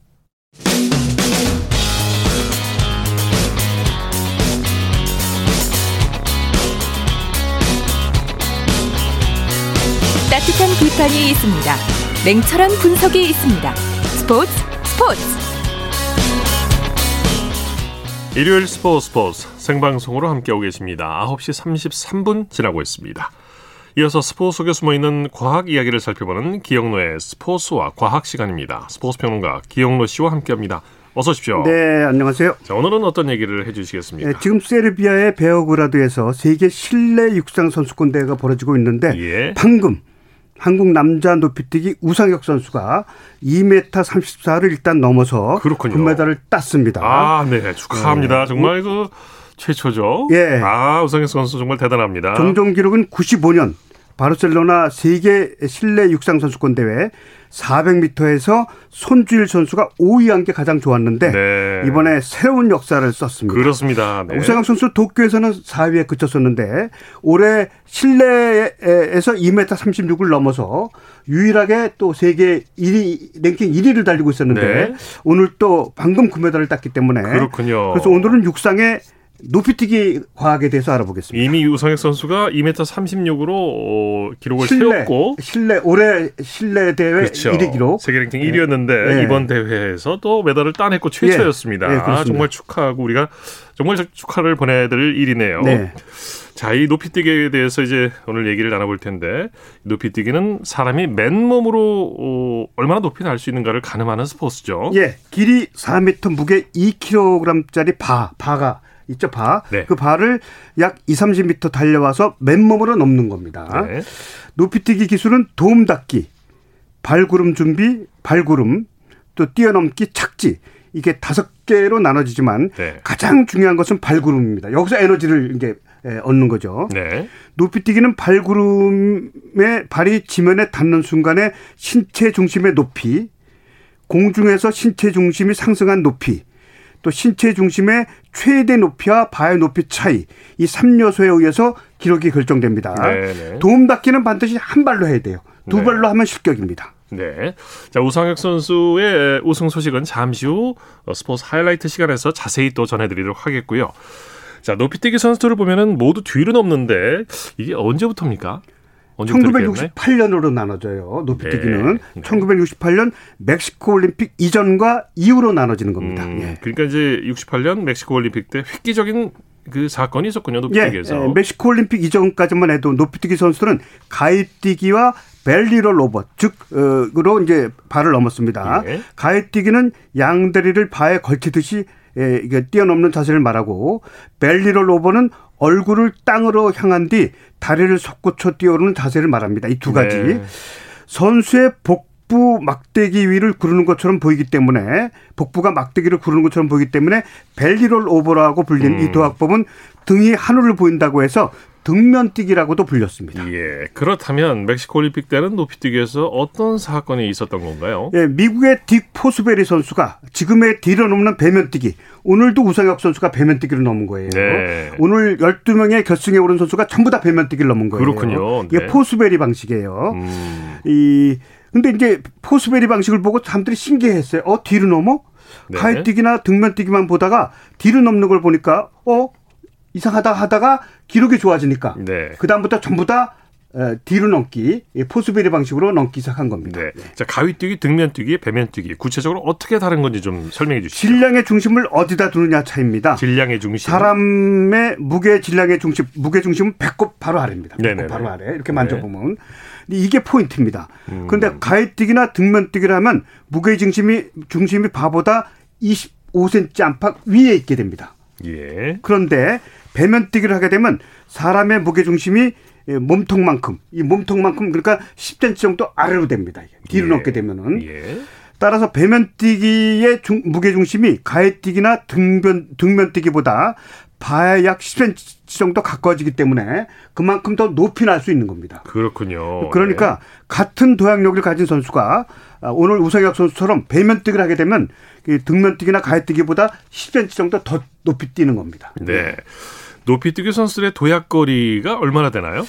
따뜻한 10.30 10.70
비판이 10.80 11.30
있습니다. 11.32 11.74
냉철한 12.24 12.70
분석이 12.80 13.20
있습니다. 13.20 13.74
스포츠 13.74 14.50
스포츠. 14.84 15.39
일요일 18.36 18.68
스포츠 18.68 19.06
스포츠 19.08 19.48
생방송으로 19.56 20.28
함께하고 20.28 20.60
계십니다. 20.60 21.26
9시 21.26 21.62
33분 21.62 22.48
지나고 22.48 22.80
있습니다. 22.80 23.30
이어서 23.98 24.20
스포츠 24.20 24.58
속에 24.58 24.72
숨어있는 24.72 25.30
과학 25.32 25.68
이야기를 25.68 25.98
살펴보는 25.98 26.60
기영노의 26.62 27.18
스포츠와 27.18 27.90
과학 27.96 28.26
시간입니다. 28.26 28.86
스포츠 28.88 29.18
평론가 29.18 29.62
기영노 29.68 30.06
씨와 30.06 30.30
함께합니다. 30.30 30.80
어서 31.14 31.32
오십시오. 31.32 31.64
네, 31.64 32.04
안녕하세요. 32.04 32.54
자, 32.62 32.74
오늘은 32.74 33.02
어떤 33.02 33.30
얘기를 33.30 33.66
해주시겠습니까? 33.66 34.30
네, 34.30 34.38
지금 34.40 34.60
세르비아의 34.60 35.34
베어그라드에서 35.34 36.32
세계 36.32 36.68
실내 36.68 37.34
육상 37.34 37.68
선수권 37.68 38.12
대회가 38.12 38.36
벌어지고 38.36 38.76
있는데 38.76 39.12
예. 39.18 39.54
방금 39.56 40.02
한국 40.60 40.88
남자 40.88 41.34
높이뛰기 41.36 41.94
우상혁 42.02 42.44
선수가 42.44 43.06
2m 43.42 43.90
34를 43.90 44.64
일단 44.64 45.00
넘어서 45.00 45.58
그렇군요. 45.62 45.94
금메달을 45.94 46.36
땄습니다. 46.50 47.00
아, 47.02 47.46
네. 47.48 47.72
축하합니다. 47.72 48.40
네. 48.40 48.46
정말 48.46 48.82
그 48.82 49.08
최초죠. 49.56 50.28
예. 50.32 50.60
아, 50.62 51.02
우상혁 51.02 51.28
선수 51.30 51.58
정말 51.58 51.78
대단합니다. 51.78 52.34
종종 52.34 52.74
기록은 52.74 53.06
95년 53.06 53.74
바르셀로나 54.20 54.90
세계 54.90 55.54
실내 55.66 56.10
육상 56.10 56.40
선수권 56.40 56.74
대회 56.74 57.10
400m에서 57.48 58.66
손주일 58.90 59.48
선수가 59.48 59.88
5위한 59.98 60.44
게 60.44 60.52
가장 60.52 60.78
좋았는데 60.78 61.32
네. 61.32 61.82
이번에 61.86 62.20
새로운 62.20 62.70
역사를 62.70 63.10
썼습니다. 63.10 63.58
그렇습니다. 63.58 64.26
네. 64.28 64.36
우상혁 64.36 64.66
선수 64.66 64.92
도쿄에서는 64.92 65.52
4위에 65.52 66.06
그쳤었는데 66.06 66.90
올해 67.22 67.68
실내에서 67.86 69.32
2m 69.32 69.66
36을 69.66 70.28
넘어서 70.28 70.90
유일하게 71.26 71.94
또 71.96 72.12
세계 72.12 72.64
1위 72.78 73.42
랭킹 73.42 73.72
1위를 73.72 74.04
달리고 74.04 74.30
있었는데 74.30 74.60
네. 74.60 74.94
오늘 75.24 75.48
또 75.58 75.94
방금 75.96 76.28
금메달을 76.28 76.68
땄기 76.68 76.90
때문에 76.90 77.22
그렇군요. 77.22 77.92
그래서 77.94 78.10
오늘은 78.10 78.44
육상에 78.44 79.00
높이뛰기 79.48 80.20
과학에 80.34 80.68
대해서 80.68 80.92
알아보겠습니다. 80.92 81.42
이미 81.44 81.62
유성혁 81.64 81.98
선수가 81.98 82.50
2m 82.50 82.72
36으로 82.74 83.48
어, 83.50 84.30
기록을 84.40 84.66
실내, 84.68 84.84
세웠고 84.90 85.36
실내 85.40 85.78
올해 85.82 86.28
실내 86.42 86.94
대회 86.94 87.10
그렇죠. 87.12 87.52
1위 87.52 87.72
기록 87.72 88.00
세계 88.02 88.18
랭킹 88.20 88.40
1위였는데 88.40 89.14
네. 89.16 89.22
이번 89.22 89.46
대회에서 89.46 90.18
또 90.20 90.42
메달을 90.42 90.72
따냈고 90.72 91.10
최초였습니다. 91.10 91.88
네. 91.88 91.94
네, 91.94 92.00
아, 92.00 92.24
정말 92.24 92.48
축하하고 92.48 93.02
우리가 93.02 93.28
정말 93.74 93.96
축하를 94.12 94.56
보내드릴 94.56 95.16
일이네요. 95.16 95.62
네. 95.62 95.92
자, 96.54 96.74
이 96.74 96.86
높이뛰기에 96.88 97.48
대해서 97.50 97.80
이제 97.80 98.10
오늘 98.26 98.46
얘기를 98.46 98.68
나눠볼 98.68 98.98
텐데 98.98 99.48
높이뛰기는 99.84 100.58
사람이 100.62 101.06
맨몸으로 101.06 102.16
어, 102.18 102.66
얼마나 102.76 103.00
높이 103.00 103.24
날 103.24 103.38
수 103.38 103.48
있는가를 103.48 103.80
가늠하는 103.80 104.26
스포츠죠. 104.26 104.90
예, 104.94 105.16
길이 105.30 105.66
4m, 105.68 106.34
무게 106.34 106.64
2kg짜리 106.76 107.96
바, 107.98 108.32
바가 108.36 108.80
있죠, 109.10 109.30
바. 109.30 109.62
네. 109.70 109.84
그 109.84 109.94
바를 109.94 110.40
약 110.78 110.96
2, 111.06 111.14
30m 111.14 111.70
달려와서 111.70 112.36
맨몸으로 112.38 112.96
넘는 112.96 113.28
겁니다. 113.28 113.86
네. 113.86 114.02
높이뛰기 114.54 115.06
기술은 115.06 115.46
도움 115.56 115.86
닫기, 115.86 116.28
발구름 117.02 117.54
준비, 117.54 118.06
발구름, 118.22 118.86
또 119.34 119.52
뛰어넘기, 119.52 120.08
착지. 120.12 120.58
이게 120.92 121.18
다섯 121.18 121.50
개로 121.66 122.00
나눠지지만 122.00 122.70
네. 122.70 123.00
가장 123.04 123.46
중요한 123.46 123.76
것은 123.76 124.00
발구름입니다. 124.00 124.72
여기서 124.72 124.98
에너지를 124.98 125.54
이제 125.54 125.76
얻는 126.24 126.48
거죠. 126.48 126.88
네. 126.92 127.28
높이뛰기는 127.54 128.16
발구름의 128.16 129.86
발이 129.88 130.24
지면에 130.24 130.70
닿는 130.70 131.02
순간에 131.02 131.52
신체 131.76 132.32
중심의 132.32 132.74
높이, 132.74 133.30
공중에서 134.08 134.72
신체 134.72 135.12
중심이 135.12 135.54
상승한 135.54 136.02
높이, 136.02 136.42
또 137.02 137.10
신체 137.10 137.54
중심의 137.54 138.06
최대 138.32 138.76
높이와 138.76 139.30
바의 139.30 139.58
높이 139.58 139.88
차이 139.88 140.26
이 140.58 140.66
3요소에 140.66 141.38
의해서 141.38 141.74
기록이 141.98 142.30
결정됩니다. 142.30 142.94
네네. 142.94 143.32
네. 143.34 143.58
도움 143.58 143.86
닫기는 143.86 144.22
반드시 144.24 144.56
한 144.56 144.84
발로 144.84 145.06
해야 145.06 145.18
돼요. 145.20 145.40
두 145.68 145.78
네. 145.78 145.84
발로 145.84 146.08
하면 146.08 146.26
실격입니다. 146.26 146.94
네. 147.10 147.54
자, 147.90 148.00
우상혁 148.00 148.38
선수의 148.38 149.40
우승 149.44 149.68
소식은 149.68 150.04
잠시 150.04 150.46
후 150.46 150.74
스포츠 151.12 151.44
하이라이트 151.46 151.88
시간에서 151.88 152.32
자세히 152.32 152.70
또 152.70 152.86
전해드리도록 152.86 153.46
하겠고요. 153.46 153.90
자, 154.62 154.74
높이뛰기 154.74 155.18
선수들을 155.18 155.56
보면은 155.56 155.98
모두 155.98 156.22
뒤로 156.22 156.52
넘는데 156.52 157.24
이게 157.56 157.74
언제부터입니까? 157.74 158.62
1968년으로 159.26 160.52
나눠져요. 160.52 161.24
높이뛰기는 161.26 161.98
네. 162.14 162.22
1968년 162.22 163.12
멕시코 163.38 163.94
올림픽 163.94 164.32
이전과 164.38 165.06
이후로 165.16 165.52
나눠지는 165.52 165.92
겁니다. 165.92 166.24
음, 166.24 166.40
예. 166.42 166.58
그러니까 166.60 166.84
이제 166.84 167.20
68년 167.24 167.82
멕시코 167.82 168.14
올림픽 168.14 168.50
때 168.50 168.58
획기적인 168.58 169.30
그 169.70 169.88
사건이 169.88 170.28
있었군요. 170.28 170.60
높이뛰기에서. 170.60 171.16
예, 171.16 171.28
예, 171.28 171.32
멕시코 171.34 171.68
올림픽 171.68 172.02
이전까지만 172.02 172.70
해도 172.70 172.92
높이뛰기 172.92 173.36
선수들은 173.36 173.80
가입뛰기와 174.08 175.14
벨리로 175.44 175.92
로봇 175.92 176.28
즉으로 176.36 177.42
이제 177.42 177.70
발을 177.88 178.12
넘었습니다. 178.12 178.82
예. 178.86 179.00
가입뛰기는 179.16 179.92
양다리를 180.16 180.88
바에 180.90 181.18
걸치듯이 181.18 181.84
예, 182.18 182.40
이게 182.42 182.66
뛰어넘는 182.66 183.12
자세를 183.12 183.40
말하고 183.40 184.02
벨리로 184.40 184.82
로봇은 184.82 185.30
얼굴을 185.60 186.12
땅으로 186.24 186.72
향한 186.74 187.08
뒤 187.08 187.30
다리를 187.60 187.96
솟구쳐 187.98 188.52
뛰어오르는 188.52 188.94
자세를 188.94 189.28
말합니다. 189.28 189.68
이 189.68 189.78
두 189.78 189.92
가지. 189.92 190.16
네. 190.16 190.42
선수의 191.06 191.72
복 191.82 192.09
부 192.30 192.60
막대기 192.62 193.28
위를 193.28 193.52
구르는 193.52 193.84
것처럼 193.84 194.20
보이기 194.20 194.44
때문에 194.44 195.10
복부가 195.34 195.72
막대기를 195.72 196.18
구르는 196.18 196.44
것처럼 196.44 196.68
보이기 196.68 196.92
때문에 196.92 197.24
벨리롤 197.56 198.08
오버라고 198.08 198.62
불리는 198.62 199.00
음. 199.00 199.04
이 199.04 199.12
도학법은 199.12 199.64
등이 200.06 200.34
하늘을 200.34 200.76
보인다고 200.76 201.24
해서 201.24 201.50
등면뛰기라고도 201.82 202.84
불렸습니다. 202.84 203.50
예. 203.52 203.86
그렇다면 203.94 204.66
멕시코 204.66 204.98
올림픽 204.98 205.28
때는 205.28 205.56
높이뛰기에서 205.56 206.26
어떤 206.26 206.78
사건이 206.78 207.28
있었던 207.30 207.58
건가요? 207.58 208.10
예, 208.14 208.26
미국의 208.26 208.80
딕 208.86 209.04
포스베리 209.14 209.64
선수가 209.64 210.20
지금의 210.32 210.82
뒤로 210.82 211.08
넘는 211.08 211.36
배면뛰기. 211.36 211.94
오늘도 212.22 212.62
우상혁 212.62 213.00
선수가 213.00 213.30
배면뛰기를 213.32 213.82
넘은 213.82 214.06
거예요. 214.06 214.28
네. 214.30 214.90
오늘 214.98 215.38
12명의 215.38 216.04
결승에 216.04 216.36
오른 216.38 216.58
선수가 216.58 216.86
전부 216.86 217.10
다 217.10 217.20
배면뛰기를 217.20 217.66
넘은 217.66 217.88
거예요. 217.88 218.04
그렇군요. 218.04 218.62
네. 218.62 218.68
이게 218.70 218.86
포스베리 218.86 219.38
방식이에요. 219.38 220.12
음. 220.14 220.78
이 220.84 221.38
근데 221.72 221.90
이제 221.90 222.22
포스베리 222.42 222.86
방식을 222.86 223.22
보고 223.22 223.40
사람들이 223.42 223.76
신기했어요. 223.76 224.42
어, 224.44 224.62
뒤로 224.62 224.86
넘어? 224.86 225.20
네. 225.68 225.78
가이뛰기나 225.78 226.42
등면뛰기만 226.42 227.06
보다가 227.06 227.52
뒤로 227.78 228.00
넘는 228.00 228.28
걸 228.28 228.40
보니까 228.40 228.90
어 229.04 229.28
이상하다 229.92 230.32
하다가 230.32 230.80
기록이 231.08 231.38
좋아지니까 231.38 231.96
네. 231.98 232.30
그 232.38 232.46
다음부터 232.46 232.80
전부 232.80 233.06
다 233.06 233.34
뒤로 234.04 234.26
넘기 234.28 234.84
포스베리 235.08 235.48
방식으로 235.50 235.92
넘기 235.92 236.20
시작한 236.20 236.48
겁니다. 236.48 236.80
네. 236.80 236.92
자 237.14 237.24
가위뛰기, 237.24 237.78
등면뛰기, 237.78 238.38
배면뛰기 238.38 238.94
구체적으로 238.94 239.40
어떻게 239.40 239.78
다른 239.78 240.02
건지 240.02 240.20
좀 240.20 240.50
설명해 240.50 240.82
주시죠. 240.82 241.00
질량의 241.00 241.44
중심을 241.44 241.86
어디다 241.90 242.30
두느냐 242.30 242.64
차입니다. 242.64 243.14
질량의 243.16 243.60
중심. 243.60 243.90
사람의 243.90 244.96
무게 244.98 245.40
질량의 245.40 245.78
중심, 245.78 246.06
무게 246.14 246.40
중심은 246.40 246.74
배꼽 246.78 247.18
바로 247.20 247.40
아래입니다. 247.40 247.76
배꼽 247.76 248.06
바로 248.08 248.28
아래 248.28 248.54
이렇게 248.54 248.72
만져보면 248.72 249.34
네. 249.34 249.34
이게 249.90 250.22
포인트입니다. 250.22 250.88
음. 251.10 251.26
그런데 251.26 251.56
가위뛰기나 251.58 252.32
등면뛰기를 252.32 252.94
하면 252.96 253.24
무게 253.48 253.76
중심이 253.76 254.24
중심이 254.48 254.88
바보다 254.88 255.50
25cm 255.82 256.80
안팎 256.82 257.18
위에 257.26 257.54
있게 257.54 257.76
됩니다. 257.76 258.14
예. 258.44 258.98
그런데 259.02 259.60
배면뛰기를 259.94 260.54
하게 260.54 260.68
되면 260.68 260.98
사람의 261.26 261.82
무게 261.82 262.04
중심이 262.04 262.52
몸통만큼 262.86 263.78
이 263.92 264.02
몸통만큼 264.02 264.72
그러니까 264.72 264.98
10cm 265.16 265.56
정도 265.56 265.88
아래로 265.94 266.28
됩니다. 266.28 266.62
뒤로 266.88 267.06
예. 267.06 267.10
넘게 267.10 267.32
되면은 267.32 267.82
예. 267.82 268.20
따라서 268.58 268.92
배면뛰기의 268.92 270.20
중, 270.22 270.42
무게 270.44 270.72
중심이 270.72 271.18
가해뛰기나 271.24 272.02
등변 272.02 272.68
등면뛰기보다 272.76 273.76
봐야 274.20 274.62
약 274.64 274.78
10cm 274.78 275.40
정도 275.46 275.82
가까워지기 275.82 276.32
때문에 276.32 276.86
그만큼 277.14 277.56
더 277.56 277.74
높이 277.74 278.04
날 278.04 278.20
수 278.20 278.30
있는 278.30 278.46
겁니다. 278.46 278.82
그렇군요. 278.86 279.70
그러니까 279.70 280.18
네. 280.20 280.26
같은 280.46 280.96
도약력을 280.96 281.40
가진 281.42 281.66
선수가 281.66 282.26
오늘 282.74 282.98
우상혁 282.98 283.34
선수처럼 283.34 283.86
배면뛰기를 283.88 284.40
하게 284.40 284.54
되면 284.54 284.88
등면뛰기나 285.44 286.02
가해뛰기보다 286.02 286.70
10cm 286.90 287.30
정도 287.30 287.64
더 287.64 287.82
높이 288.04 288.28
뛰는 288.32 288.54
겁니다. 288.56 288.92
네. 289.00 289.34
높이뛰기 290.04 290.52
선수들의 290.52 290.92
도약거리가 290.94 291.98
얼마나 291.98 292.30
되나요? 292.30 292.64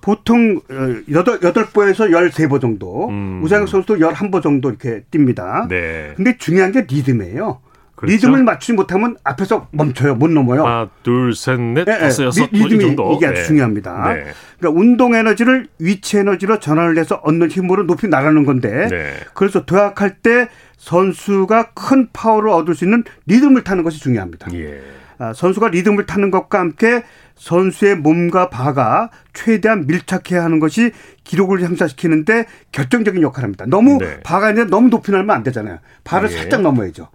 보통 0.00 0.60
8보에서 0.68 2.10
13보 2.10 2.60
정도, 2.60 3.08
음. 3.08 3.40
우상혁 3.44 3.68
선수도 3.68 3.96
11보 3.96 4.42
정도 4.42 4.68
이렇게 4.68 5.02
뜁니다. 5.10 5.68
네. 5.68 6.12
근데 6.16 6.36
중요한 6.38 6.72
게 6.72 6.86
리듬이에요. 6.88 7.60
그렇죠? 8.02 8.16
리듬을 8.16 8.42
맞추지 8.42 8.72
못하면 8.72 9.16
앞에서 9.22 9.68
멈춰요. 9.70 10.16
못 10.16 10.28
넘어요. 10.28 10.66
하나, 10.66 10.88
둘, 11.04 11.34
셋, 11.34 11.60
넷, 11.60 11.84
네, 11.84 11.98
다섯, 11.98 12.24
여섯, 12.24 12.48
리 12.50 12.68
듬이 12.68 12.80
정도. 12.80 13.14
이게 13.14 13.26
아주 13.26 13.42
네. 13.42 13.46
중요합니다. 13.46 14.12
네. 14.12 14.24
그러니까 14.58 14.80
운동 14.80 15.14
에너지를 15.14 15.68
위치 15.78 16.18
에너지로 16.18 16.58
전환을 16.58 16.98
해서 16.98 17.20
얻는 17.22 17.50
힘으로 17.50 17.84
높이 17.84 18.08
나가는 18.08 18.44
건데 18.44 18.88
네. 18.90 19.14
그래서 19.34 19.64
도약할 19.64 20.16
때 20.16 20.48
선수가 20.78 21.70
큰 21.74 22.08
파워를 22.12 22.50
얻을 22.50 22.74
수 22.74 22.84
있는 22.84 23.04
리듬을 23.26 23.62
타는 23.62 23.84
것이 23.84 24.00
중요합니다. 24.00 24.52
예. 24.54 24.82
아, 25.18 25.32
선수가 25.32 25.68
리듬을 25.68 26.06
타는 26.06 26.32
것과 26.32 26.58
함께 26.58 27.04
선수의 27.36 27.96
몸과 27.96 28.50
바가 28.50 29.10
최대한 29.32 29.86
밀착해야 29.86 30.42
하는 30.42 30.58
것이 30.58 30.90
기록을 31.22 31.62
향상시키는데 31.62 32.46
결정적인 32.72 33.22
역할을 33.22 33.44
합니다. 33.44 33.64
너무 33.68 33.98
네. 33.98 34.18
바가 34.24 34.48
아니라 34.48 34.66
너무 34.66 34.88
높이 34.90 35.12
날면 35.12 35.30
안 35.30 35.44
되잖아요. 35.44 35.78
발을 36.02 36.32
예. 36.32 36.36
살짝 36.36 36.62
넘어야죠. 36.62 37.08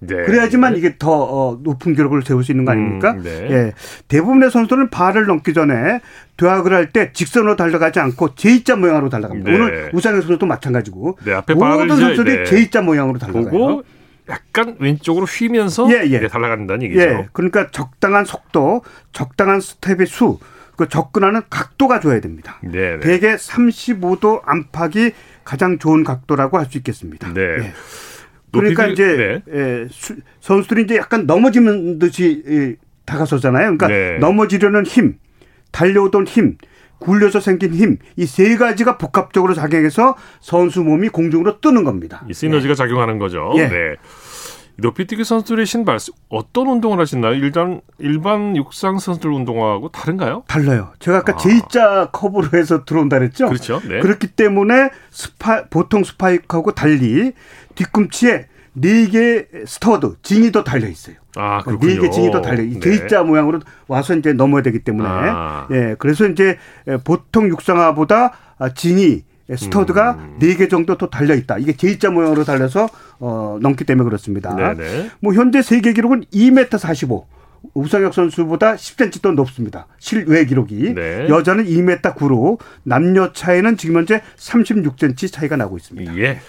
네. 0.00 0.14
그래야지만 0.24 0.76
이게 0.76 0.94
더 0.98 1.10
어, 1.10 1.58
높은 1.62 1.94
기록을 1.94 2.22
세울 2.22 2.44
수 2.44 2.52
있는 2.52 2.64
거 2.64 2.72
아닙니까? 2.72 3.12
음, 3.12 3.22
네. 3.22 3.48
예. 3.50 3.72
대부분의 4.08 4.50
선수들은 4.50 4.90
발을 4.90 5.26
넘기 5.26 5.52
전에 5.54 6.00
도약을 6.36 6.72
할 6.72 6.92
때 6.92 7.12
직선으로 7.12 7.56
달려가지 7.56 7.98
않고 8.00 8.34
J자 8.36 8.76
모양으로 8.76 9.08
달려갑니다. 9.08 9.50
네. 9.50 9.56
오늘 9.56 9.90
우상현 9.92 10.20
선수도 10.22 10.46
마찬가지고 10.46 11.18
네, 11.24 11.32
앞에 11.34 11.54
모든 11.54 11.88
선수들이 11.88 12.36
네. 12.38 12.44
J자 12.44 12.82
모양으로 12.82 13.18
달려가요. 13.18 13.82
약간 14.28 14.76
왼쪽으로 14.78 15.24
휘면서 15.26 15.90
예, 15.90 16.06
예. 16.10 16.28
달려간다는 16.28 16.82
얘기죠. 16.84 17.00
예. 17.00 17.28
그러니까 17.32 17.70
적당한 17.70 18.24
속도, 18.24 18.82
적당한 19.12 19.60
스텝의 19.60 20.06
수, 20.06 20.38
그 20.76 20.86
접근하는 20.88 21.40
각도가 21.50 21.98
줘야 21.98 22.20
됩니다. 22.20 22.58
네, 22.62 22.96
네. 22.96 23.00
대개 23.00 23.34
35도 23.34 24.42
안팎이 24.44 25.12
가장 25.44 25.78
좋은 25.78 26.04
각도라고 26.04 26.58
할 26.58 26.66
수 26.70 26.76
있겠습니다. 26.78 27.32
네. 27.32 27.40
예. 27.40 27.72
그러니까 28.52 28.86
이제 28.86 29.42
네. 29.46 29.52
예, 29.54 29.88
선수들이 30.40 30.82
이제 30.84 30.96
약간 30.96 31.26
넘어지는 31.26 31.98
듯이 31.98 32.42
예, 32.48 32.76
다가서잖아요. 33.04 33.76
그러니까 33.76 33.88
네. 33.88 34.18
넘어지려는 34.18 34.86
힘, 34.86 35.18
달려오던 35.72 36.26
힘, 36.26 36.56
굴려서 36.98 37.40
생긴 37.40 37.74
힘, 37.74 37.98
이 38.16 38.26
세 38.26 38.56
가지가 38.56 38.98
복합적으로 38.98 39.54
작용해서 39.54 40.16
선수 40.40 40.82
몸이 40.82 41.08
공중으로 41.10 41.60
뜨는 41.60 41.84
겁니다. 41.84 42.24
이 42.28 42.34
시너지가 42.34 42.74
네. 42.74 42.76
작용하는 42.76 43.18
거죠. 43.18 43.52
예. 43.56 43.68
네. 43.68 43.94
높이뛰기 44.80 45.24
선수들의 45.24 45.66
신발 45.66 45.98
어떤 46.28 46.68
운동을 46.68 47.00
하시나요? 47.00 47.34
일단 47.34 47.80
일반 47.98 48.56
육상 48.56 48.98
선수들 48.98 49.28
운동하고 49.28 49.88
다른가요? 49.88 50.44
달라요. 50.46 50.92
제가 51.00 51.18
아까 51.18 51.32
아. 51.32 51.36
J자 51.36 52.10
커브로 52.12 52.56
해서 52.56 52.84
들어온다 52.84 53.18
그랬죠? 53.18 53.48
그렇죠. 53.48 53.80
네. 53.88 53.98
그렇기 53.98 54.28
때문에 54.28 54.90
스파 55.10 55.64
보통 55.64 56.04
스파이크하고 56.04 56.72
달리 56.72 57.32
뒤꿈치에 57.78 58.46
네개 58.72 59.46
스터드 59.66 60.16
징이 60.22 60.52
더 60.52 60.62
달려 60.64 60.88
있어요. 60.88 61.16
아, 61.36 61.62
그렇군요. 61.62 61.94
네개 61.94 62.10
징이 62.10 62.30
더 62.30 62.40
달려. 62.42 62.62
네. 62.62 62.80
J자 62.80 63.22
모양으로 63.22 63.60
와서 63.86 64.14
이제 64.14 64.32
넘어야 64.32 64.62
되기 64.62 64.80
때문에 64.80 65.08
아. 65.08 65.68
예, 65.70 65.96
그래서 65.98 66.26
이제 66.26 66.58
보통 67.04 67.48
육상화보다 67.48 68.32
징이 68.74 69.22
스터드가 69.56 70.12
음. 70.12 70.38
4개 70.40 70.68
정도 70.68 70.96
더 70.98 71.08
달려 71.08 71.34
있다. 71.34 71.58
이게 71.58 71.72
J자 71.72 72.10
모양으로 72.10 72.44
달려서 72.44 72.88
어, 73.20 73.58
넘기 73.62 73.84
때문에 73.84 74.04
그렇습니다. 74.04 74.54
네네. 74.54 75.10
뭐 75.20 75.32
현재 75.34 75.62
세계 75.62 75.92
기록은 75.92 76.24
2m 76.32 76.76
45. 76.76 77.26
우상혁 77.74 78.14
선수보다 78.14 78.74
10cm 78.74 79.22
더 79.22 79.32
높습니다. 79.32 79.86
실외 79.98 80.44
기록이. 80.44 80.94
네. 80.94 81.28
여자는 81.28 81.64
2m 81.64 82.14
9로 82.14 82.58
남녀 82.84 83.32
차이는 83.32 83.76
지금 83.76 83.96
현재 83.96 84.22
36cm 84.36 85.32
차이가 85.32 85.56
나고 85.56 85.76
있습니다. 85.76 86.16
예. 86.18 86.40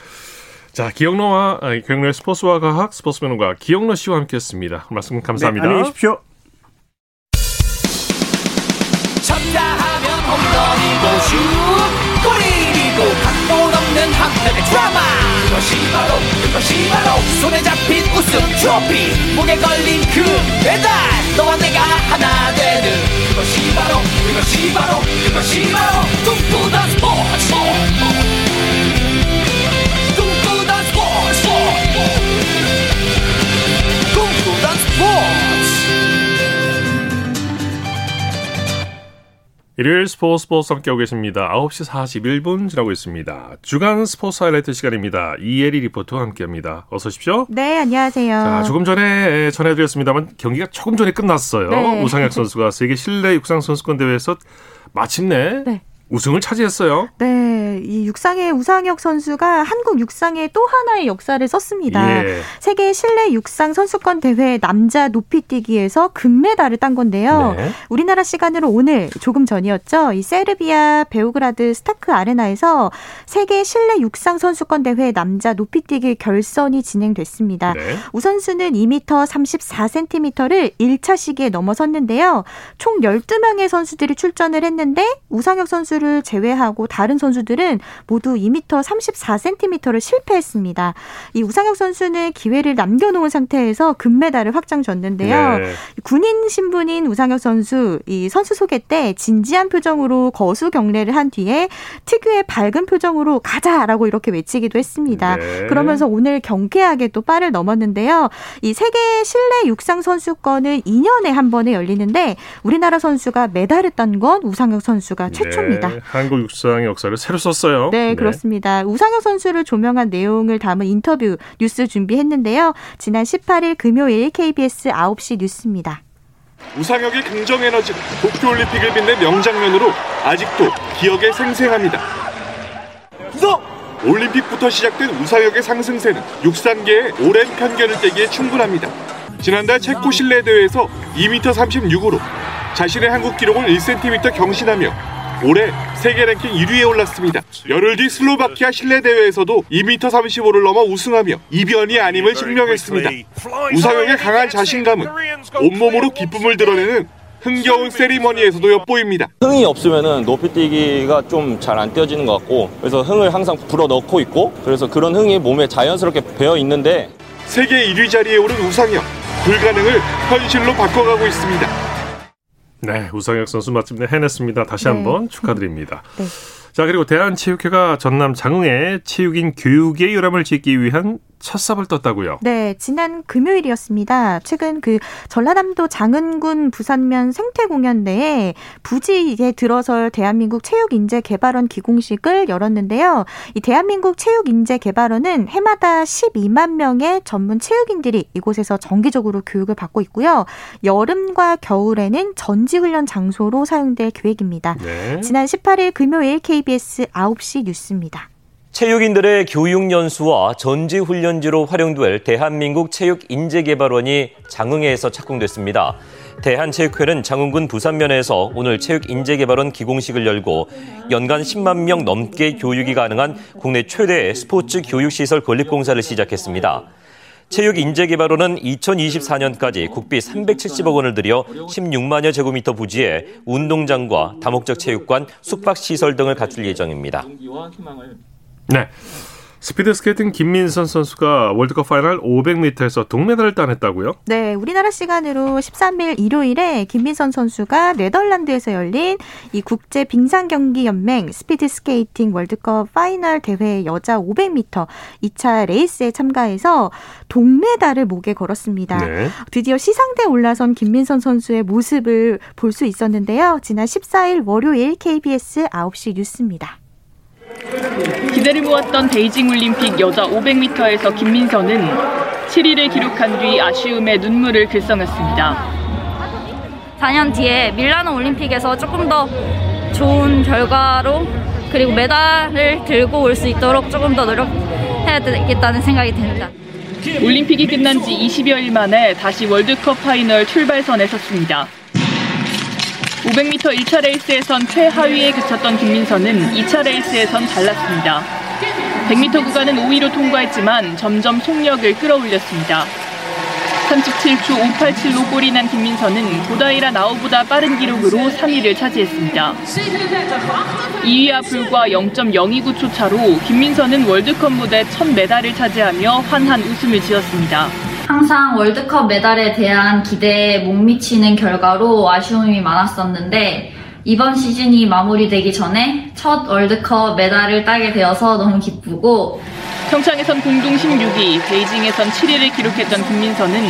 자, 0.72 0.92
기영로와 0.92 1.60
기영로의 1.86 2.14
스포츠와 2.14 2.60
과학 2.60 2.94
스포츠면과 2.94 3.56
기영로 3.60 3.96
씨와 3.96 4.18
함께했습니다. 4.18 4.88
말씀 4.92 5.22
감사합니다. 5.22 5.66
네, 5.68 5.72
안녕히 5.74 5.90
계십시오. 5.90 6.20
쳤다 9.22 9.62
하면 9.62 10.20
홈런이고 10.26 11.20
슛 11.28 11.38
골이고 12.24 13.00
각본 13.24 13.74
없는 13.74 14.14
한편의 14.14 14.64
드라마 14.66 15.00
그것이 15.50 15.76
바로 15.92 16.14
그것이 16.44 16.90
바로 16.90 17.20
손에 17.42 17.62
잡힌 17.62 18.04
우승 18.14 18.40
트로피 18.62 19.36
목에 19.36 19.58
걸린 19.58 20.02
그 20.14 20.24
배달 20.64 20.90
너와 21.36 21.58
내가 21.58 21.82
하나 21.82 22.54
되는 22.54 22.90
그것이 23.30 23.74
바로 23.76 23.98
그것이 24.28 24.74
바로 24.74 25.00
그것이 25.28 25.72
바로 25.72 26.02
꿈꾸던 26.24 26.90
스포츠 26.92 28.49
일요일 39.80 40.10
스포츠 40.10 40.42
스포츠 40.42 40.74
함께하고 40.74 40.98
계십니다. 40.98 41.50
9시 41.54 41.88
41분 41.88 42.68
지나고 42.68 42.92
있습니다. 42.92 43.52
주간 43.62 44.06
스포츠 44.06 44.44
하이라이트 44.44 44.74
시간입니다. 44.74 45.36
이혜리 45.40 45.80
리포터와 45.80 46.22
함께합니다. 46.22 46.88
어서 46.90 47.08
오십시오. 47.08 47.46
네, 47.48 47.78
안녕하세요. 47.78 48.30
자, 48.30 48.64
조금 48.64 48.84
전에 48.84 49.52
전해드렸습니다만 49.52 50.32
경기가 50.38 50.66
조금 50.66 50.98
전에 50.98 51.14
끝났어요. 51.14 51.70
네. 51.70 52.04
우상혁 52.04 52.34
선수가 52.34 52.72
세계 52.72 52.96
실내 52.96 53.34
육상 53.36 53.62
선수권 53.62 53.96
대회에서 53.96 54.36
마침내 54.92 55.64
네. 55.66 55.82
우승을 56.10 56.42
차지했어요. 56.42 57.10
네, 57.20 57.82
이 57.84 58.08
육상의 58.08 58.52
우상혁 58.52 59.00
선수가 59.00 59.64
한국 59.64 60.00
육상의 60.00 60.50
또 60.54 60.66
하나의 60.66 61.06
역사를 61.08 61.48
썼습니다. 61.48 62.26
예. 62.26 62.42
세계 62.60 62.94
실내 62.94 63.32
육상 63.32 63.74
선수권 63.74 64.20
대회 64.20 64.58
남자 64.58 65.08
높이뛰기에서 65.10 66.10
금메달을 66.14 66.78
딴 66.78 66.96
건데요. 66.96 67.54
네. 67.56 67.70
우리나라 67.90 68.24
시간으로 68.24 68.70
오늘 68.70 69.10
조금 69.22 69.46
전이었죠. 69.46 70.14
이 70.14 70.24
세르비아 70.24 71.06
베오그라드 71.10 71.74
스타크 71.76 72.12
아레나에서 72.12 72.92
세계 73.28 73.64
실내 73.64 74.00
육상 74.00 74.40
선수권 74.40 74.84
대회 74.84 75.12
남자 75.12 75.54
높이뛰기 75.54 76.16
결선이 76.16 76.82
진행됐습니다. 76.82 77.74
네. 77.74 77.98
우선수는 78.14 78.72
2m 78.72 79.06
34cm를 79.06 80.74
1차 80.80 81.18
시기에 81.18 81.50
넘어섰는데요. 81.50 82.44
총 82.80 83.02
12명의 83.02 83.68
선수들이 83.68 84.16
출전을 84.16 84.64
했는데 84.64 85.06
우상혁 85.30 85.68
선수 85.68 85.99
선수를 86.00 86.24
제외하고 86.24 86.88
다른 86.88 87.18
선수들은 87.18 87.80
모두 88.08 88.36
2m 88.36 88.84
34cm를 88.84 90.00
실패했습니다. 90.00 90.94
이 91.34 91.44
우상혁 91.44 91.76
선수는 91.76 92.32
기회를 92.34 92.76
남겨놓은 92.76 93.30
상태에서 93.30 93.94
금메달을 93.94 94.56
확장졌는데요. 94.56 95.58
네. 95.60 95.72
군인 96.04 96.48
신분인 96.50 97.08
우상혁 97.08 97.40
선수 97.40 98.00
이 98.08 98.30
선수 98.30 98.56
소개 98.56 98.80
때 98.80 99.14
진지한 99.14 99.70
표정으로 99.70 100.32
거수 100.32 100.72
경례를 100.72 101.16
한 101.16 101.30
뒤에 101.30 101.70
특유의 102.06 102.44
밝은 102.48 102.86
표정으로 102.88 103.40
가자라고 103.40 104.08
이렇게 104.08 104.32
외치기도 104.32 104.80
했습니다. 104.80 105.36
네. 105.36 105.68
그러면서 105.68 106.08
오늘 106.08 106.40
경쾌하게 106.40 107.10
또 107.10 107.22
빠를 107.22 107.52
넘었는데요. 107.52 108.30
이 108.62 108.74
세계 108.74 109.24
실내 109.24 109.68
육상 109.68 110.02
선수권은 110.02 110.82
2년에 110.82 111.30
한 111.30 111.52
번에 111.52 111.74
열리는데 111.74 112.36
우리나라 112.64 113.00
선수가 113.00 113.50
메달을 113.54 113.92
딴 113.92 114.20
건 114.20 114.42
우상혁 114.44 114.82
선수가 114.82 115.30
최초입니다. 115.30 115.89
네. 115.90 116.00
한국 116.04 116.40
육상의 116.42 116.86
역사를 116.86 117.16
새로 117.18 117.38
썼어요. 117.38 117.90
네, 117.92 118.10
네, 118.10 118.16
그렇습니다. 118.16 118.84
우상혁 118.84 119.22
선수를 119.22 119.64
조명한 119.64 120.10
내용을 120.10 120.60
담은 120.60 120.86
인터뷰 120.86 121.38
뉴스 121.60 121.88
준비했는데요. 121.88 122.74
지난 122.98 123.24
18일 123.24 123.78
금요일 123.78 124.30
KBS 124.32 124.90
9시 124.90 125.40
뉴스입니다. 125.40 126.02
우상혁의 126.78 127.24
긍정 127.24 127.64
에너지는 127.64 128.00
도쿄올림픽을 128.22 128.94
빛낸 128.94 129.20
명장면으로 129.20 129.92
아직도 130.24 130.70
기억에 131.00 131.32
생생합니다. 131.32 132.00
구성! 133.32 133.62
올림픽부터 134.06 134.70
시작된 134.70 135.10
우상혁의 135.10 135.62
상승세는 135.62 136.22
육상계의 136.46 137.14
오랜 137.22 137.48
편견을 137.58 138.00
깨기에 138.00 138.28
충분합니다. 138.28 138.90
지난달 139.42 139.80
체코 139.80 140.12
실내 140.12 140.42
대회에서 140.42 140.88
2m 141.16 141.42
36으로 141.42 142.20
자신의 142.76 143.10
한국 143.10 143.36
기록을 143.36 143.66
1cm 143.68 144.34
경신하며 144.36 145.19
올해 145.44 145.72
세계 145.96 146.26
랭킹 146.26 146.52
1위에 146.52 146.88
올랐습니다. 146.88 147.42
열흘 147.70 147.96
뒤 147.96 148.10
슬로바키아 148.10 148.72
실내 148.72 149.00
대회에서도 149.02 149.64
2m 149.72 150.00
35를 150.00 150.64
넘어 150.64 150.82
우승하며 150.82 151.36
이변이 151.52 152.00
아님을 152.00 152.34
증명했습니다. 152.36 153.10
우상혁의 153.74 154.18
강한 154.18 154.50
자신감은 154.50 155.08
온몸으로 155.62 156.10
기쁨을 156.10 156.58
드러내는 156.58 157.08
흥겨운 157.42 157.90
세리머니에서도 157.90 158.70
엿보입니다. 158.70 159.28
흥이 159.42 159.64
없으면 159.64 160.26
높이 160.26 160.50
뛰기가 160.50 161.24
좀 161.30 161.58
잘 161.62 161.80
안 161.80 161.94
뛰어지는 161.94 162.26
것 162.26 162.40
같고 162.40 162.70
그래서 162.82 163.02
흥을 163.02 163.34
항상 163.34 163.56
불어 163.70 163.88
넣고 163.88 164.20
있고 164.22 164.52
그래서 164.66 164.88
그런 164.90 165.16
흥이 165.16 165.40
몸에 165.40 165.68
자연스럽게 165.68 166.22
배어 166.38 166.58
있는데 166.58 167.10
세계 167.46 167.88
1위 167.94 168.10
자리에 168.10 168.36
오른 168.36 168.56
우상혁 168.58 169.02
불가능을 169.46 170.02
현실로 170.30 170.74
바꿔가고 170.74 171.26
있습니다. 171.26 171.99
네, 172.82 173.10
우상혁 173.14 173.48
선수 173.48 173.72
마침내 173.72 174.08
해냈습니다. 174.10 174.64
다시 174.64 174.86
네. 174.86 174.92
한번 174.92 175.30
축하드립니다. 175.30 176.02
네. 176.18 176.26
자, 176.72 176.86
그리고 176.86 177.06
대한체육회가 177.06 177.98
전남 177.98 178.34
장흥에 178.34 179.00
체육인 179.04 179.54
교육의 179.54 180.14
유람을 180.14 180.44
짓기 180.44 180.82
위한 180.82 181.20
첫 181.40 181.58
삽을 181.58 181.86
떴다고요? 181.86 182.40
네, 182.42 182.76
지난 182.78 183.24
금요일이었습니다. 183.24 184.40
최근 184.42 184.82
그 184.82 185.00
전라남도 185.30 185.88
장은군 185.88 186.72
부산면 186.72 187.32
생태공연대에 187.32 188.54
부지에 188.84 189.54
들어설 189.54 190.12
대한민국 190.12 190.64
체육인재개발원 190.64 191.68
기공식을 191.68 192.50
열었는데요. 192.50 193.26
이 193.56 193.62
대한민국 193.62 194.18
체육인재개발원은 194.18 195.48
해마다 195.48 196.04
12만 196.04 196.72
명의 196.74 197.22
전문 197.24 197.60
체육인들이 197.60 198.30
이곳에서 198.34 198.78
정기적으로 198.78 199.42
교육을 199.46 199.76
받고 199.76 200.02
있고요. 200.02 200.46
여름과 200.84 201.58
겨울에는 201.58 202.34
전지훈련 202.36 203.06
장소로 203.06 203.66
사용될 203.66 204.12
계획입니다. 204.12 204.76
네. 204.76 205.22
지난 205.22 205.46
18일 205.46 205.94
금요일 205.94 206.40
KBS 206.40 207.06
9시 207.08 207.66
뉴스입니다. 207.66 208.29
체육인들의 208.80 209.48
교육연수와 209.48 210.54
전지훈련지로 210.54 211.66
활용될 211.66 212.24
대한민국 212.24 212.92
체육인재개발원이 212.92 214.32
장흥에서 214.48 215.10
착공됐습니다. 215.10 215.98
대한체육회는 216.42 217.22
장흥군 217.22 217.68
부산면에서 217.68 218.54
오늘 218.56 218.80
체육인재개발원 218.80 219.74
기공식을 219.74 220.26
열고 220.26 220.70
연간 221.12 221.42
10만 221.42 221.80
명 221.80 222.06
넘게 222.06 222.54
교육이 222.54 222.94
가능한 222.94 223.36
국내 223.60 223.84
최대의 223.84 224.34
스포츠 224.34 224.82
교육시설 224.82 225.42
건립공사를 225.42 226.02
시작했습니다. 226.02 226.86
체육인재개발원은 227.50 228.60
2024년까지 228.60 229.92
국비 229.92 230.20
370억 230.20 230.96
원을 230.96 231.16
들여 231.16 231.44
16만여 231.68 232.32
제곱미터 232.32 232.72
부지에 232.72 233.26
운동장과 233.44 234.36
다목적 234.42 234.80
체육관, 234.80 235.28
숙박시설 235.42 236.16
등을 236.16 236.36
갖출 236.36 236.66
예정입니다. 236.66 237.26
네. 238.70 238.88
스피드 239.62 239.94
스케이팅 239.94 240.32
김민선 240.32 240.86
선수가 240.86 241.52
월드컵 241.52 241.90
파이널 241.90 242.22
500m에서 242.22 243.10
동메달을 243.10 243.56
따냈다고요? 243.56 244.14
네, 244.28 244.54
우리나라 244.54 244.90
시간으로 244.90 245.58
13일 245.58 246.18
일요일에 246.18 246.86
김민선 246.86 247.32
선수가 247.32 247.94
네덜란드에서 247.94 248.72
열린 248.72 249.18
이 249.52 249.62
국제 249.62 250.06
빙상 250.06 250.48
경기 250.48 250.86
연맹 250.86 251.34
스피드 251.34 251.68
스케이팅 251.68 252.34
월드컵 252.34 252.94
파이널 252.94 253.42
대회 253.42 253.84
여자 253.84 254.18
500m 254.18 254.88
2차 255.24 255.66
레이스에 255.66 256.12
참가해서 256.12 256.90
동메달을 257.28 258.06
목에 258.06 258.34
걸었습니다. 258.34 258.98
네. 259.06 259.28
드디어 259.52 259.78
시상대에 259.78 260.26
올라선 260.26 260.74
김민선 260.74 261.20
선수의 261.20 261.64
모습을 261.64 262.40
볼 262.56 262.72
수 262.72 262.86
있었는데요. 262.86 263.60
지난 263.62 263.86
14일 263.88 264.44
월요일 264.46 264.96
KBS 264.96 265.68
9시 265.68 266.16
뉴스입니다. 266.16 266.79
기대를 268.34 268.62
모았던 268.62 269.10
베이징 269.10 269.50
올림픽 269.50 270.00
여자 270.00 270.24
500m에서 270.24 271.16
김민선은 271.16 271.90
7위를 272.48 272.92
기록한 272.94 273.40
뒤 273.40 273.60
아쉬움에 273.60 274.18
눈물을 274.18 274.68
글썽였습니다. 274.68 275.64
4년 277.00 277.34
뒤에 277.34 277.72
밀라노 277.72 278.14
올림픽에서 278.16 278.78
조금 278.78 279.08
더 279.08 279.28
좋은 279.94 280.44
결과로 280.44 281.26
그리고 281.72 281.92
메달을 281.92 282.84
들고 282.86 283.22
올 283.22 283.36
수 283.36 283.48
있도록 283.48 283.90
조금 283.90 284.16
더 284.16 284.26
노력해야 284.26 285.20
되겠다는 285.20 285.82
생각이 285.82 286.12
듭니다. 286.12 286.50
올림픽이 287.24 287.66
끝난 287.68 288.02
지 288.02 288.12
20여일 288.12 288.72
만에 288.72 289.14
다시 289.14 289.46
월드컵 289.46 290.02
파이널 290.04 290.46
출발선에 290.46 291.08
섰습니다. 291.08 291.68
500m 293.24 293.76
1차 293.80 294.02
레이스에선 294.02 294.66
최하위에 294.68 295.32
그쳤던 295.32 295.78
김민선은 295.78 296.54
2차 296.54 296.84
레이스에선 296.84 297.46
달랐습니다. 297.48 298.24
100m 299.10 299.44
구간은 299.44 299.76
5위로 299.76 300.14
통과했지만 300.14 300.96
점점 300.96 301.40
속력을 301.42 301.94
끌어올렸습니다. 301.96 302.86
37초 303.90 304.74
587로 304.78 305.30
골이 305.32 305.52
난 305.52 305.68
김민선은 305.68 306.44
고다이라 306.44 306.92
나우보다 306.92 307.44
빠른 307.44 307.78
기록으로 307.78 308.30
3위를 308.30 308.78
차지했습니다. 308.78 309.56
2위와 311.04 311.44
불과 311.44 311.88
0.029초 311.88 312.94
차로 312.94 313.40
김민선은 313.48 314.06
월드컵 314.06 314.54
무대 314.54 314.88
첫 314.92 315.08
메달을 315.08 315.56
차지하며 315.56 316.20
환한 316.30 316.62
웃음을 316.62 317.02
지었습니다. 317.02 317.99
항상 318.10 318.58
월드컵 318.58 319.06
메달에 319.06 319.54
대한 319.54 320.02
기대에 320.02 320.64
못 320.64 320.74
미치는 320.74 321.36
결과로 321.36 322.10
아쉬움이 322.10 322.60
많았었는데 322.60 323.72
이번 324.04 324.34
시즌이 324.34 324.88
마무리되기 324.88 325.54
전에 325.54 326.12
첫 326.16 326.48
월드컵 326.48 327.16
메달을 327.16 327.64
따게 327.64 327.94
되어서 327.94 328.38
너무 328.38 328.58
기쁘고 328.58 329.40
평창에선 329.92 330.42
공동 330.42 330.76
16위, 330.76 331.48
베이징에선 331.48 332.10
7위를 332.10 332.56
기록했던 332.56 333.08
김민선은 333.08 333.62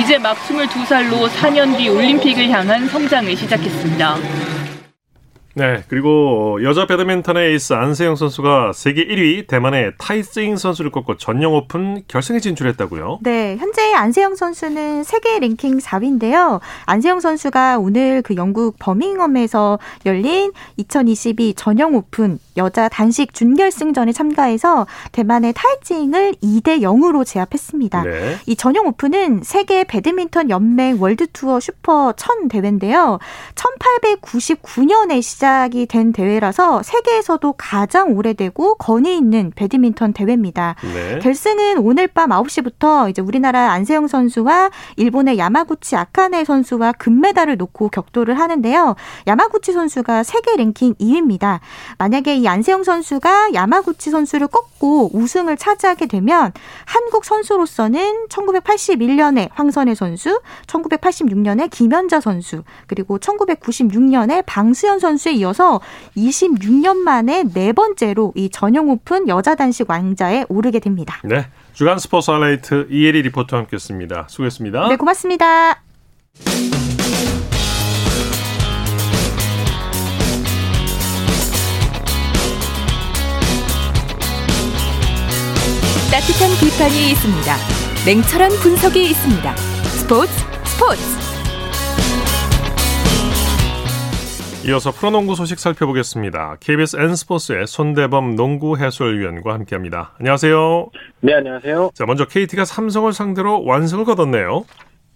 이제 0.00 0.18
막 0.18 0.36
22살로 0.36 1.26
4년 1.26 1.76
뒤 1.76 1.88
올림픽을 1.88 2.48
향한 2.48 2.86
성장을 2.86 3.36
시작했습니다. 3.36 4.59
네, 5.54 5.82
그리고 5.88 6.62
여자 6.62 6.86
배드민턴의 6.86 7.50
에이스 7.50 7.72
안세영 7.72 8.14
선수가 8.14 8.72
세계 8.72 9.04
1위 9.04 9.48
대만의 9.48 9.92
타이쯔잉 9.98 10.56
선수를 10.56 10.92
꺾고 10.92 11.16
전영 11.16 11.54
오픈 11.54 12.02
결승에 12.06 12.38
진출했다고요? 12.38 13.18
네, 13.22 13.56
현재 13.56 13.92
안세영 13.92 14.36
선수는 14.36 15.02
세계 15.02 15.40
랭킹 15.40 15.78
4위인데요. 15.78 16.60
안세영 16.86 17.18
선수가 17.18 17.78
오늘 17.80 18.22
그 18.22 18.36
영국 18.36 18.76
버밍엄에서 18.78 19.80
열린 20.06 20.52
2022 20.76 21.54
전영 21.54 21.96
오픈 21.96 22.38
여자 22.56 22.88
단식 22.88 23.34
준결승전에 23.34 24.12
참가해서 24.12 24.86
대만의 25.10 25.54
타이쯔잉을 25.54 26.34
2대 26.42 26.80
0으로 26.80 27.26
제압했습니다. 27.26 28.04
네. 28.04 28.36
이 28.46 28.54
전영 28.54 28.86
오픈은 28.86 29.40
세계 29.42 29.82
배드민턴 29.82 30.48
연맹 30.48 31.02
월드 31.02 31.26
투어 31.32 31.58
슈퍼 31.58 32.12
1000 32.16 32.48
대회인데요. 32.48 33.18
1899년에 33.56 35.20
시작 35.22 35.39
이 35.40 35.86
된 35.86 36.12
대회라서 36.12 36.82
세계에서도 36.82 37.54
가장 37.56 38.16
오래되고 38.16 38.74
권위 38.76 39.16
있는 39.16 39.50
배드민턴 39.54 40.12
대회입니다. 40.12 40.76
네. 40.82 41.18
결승은 41.20 41.78
오늘 41.78 42.06
밤 42.06 42.30
9시부터 42.30 43.10
이제 43.10 43.22
우리나라 43.22 43.72
안세영 43.72 44.06
선수와 44.06 44.70
일본의 44.96 45.38
야마구치 45.38 45.96
아카네 45.96 46.44
선수와 46.44 46.92
금메달을 46.92 47.56
놓고 47.56 47.88
격돌을 47.88 48.38
하는데요. 48.38 48.94
야마구치 49.26 49.72
선수가 49.72 50.22
세계 50.22 50.56
랭킹 50.56 50.94
2위입니다. 50.94 51.60
만약에 51.98 52.36
이 52.36 52.46
안세영 52.46 52.84
선수가 52.84 53.54
야마구치 53.54 54.10
선수를 54.10 54.46
꺾고 54.48 55.10
우승을 55.12 55.56
차지하게 55.56 56.06
되면 56.06 56.52
한국 56.84 57.24
선수로서는 57.24 58.26
1981년에 58.28 59.48
황선혜 59.52 59.94
선수, 59.94 60.40
1986년에 60.66 61.70
김연자 61.70 62.20
선수, 62.20 62.62
그리고 62.86 63.18
1996년에 63.18 64.44
방수현 64.46 64.98
선수 64.98 65.29
의 65.30 65.30
선수에 65.30 65.32
이어서 65.34 65.80
26년 66.16 66.96
만에 66.98 67.44
네 67.44 67.72
번째로 67.72 68.32
이 68.34 68.50
전용 68.50 68.90
오픈 68.90 69.28
여자 69.28 69.54
단식 69.54 69.88
왕자에 69.88 70.44
오르게 70.48 70.80
됩니다. 70.80 71.20
네. 71.24 71.46
주간 71.72 71.98
스포츠 71.98 72.30
하이라이트 72.30 72.88
이혜리 72.90 73.22
리포터와 73.22 73.62
함께했습니다. 73.62 74.26
수고했습니다. 74.28 74.88
네, 74.88 74.96
고맙습니다. 74.96 75.82
따뜻한 86.10 86.50
비판이 86.60 87.10
있습니다. 87.12 87.56
냉철한 88.04 88.50
분석이 88.62 89.04
있습니다. 89.04 89.56
스포츠 89.56 90.32
스포츠 90.64 91.19
이어서 94.66 94.90
프로농구 94.90 95.34
소식 95.36 95.58
살펴보겠습니다. 95.58 96.56
KBS 96.60 96.98
N스포츠의 96.98 97.66
손대범 97.66 98.36
농구 98.36 98.76
해설위원과 98.76 99.54
함께합니다. 99.54 100.12
안녕하세요. 100.18 100.90
네, 101.20 101.34
안녕하세요. 101.34 101.92
자, 101.94 102.04
먼저 102.04 102.26
KT가 102.26 102.66
삼성을 102.66 103.10
상대로 103.14 103.64
완승을 103.64 104.04
거뒀네요. 104.04 104.66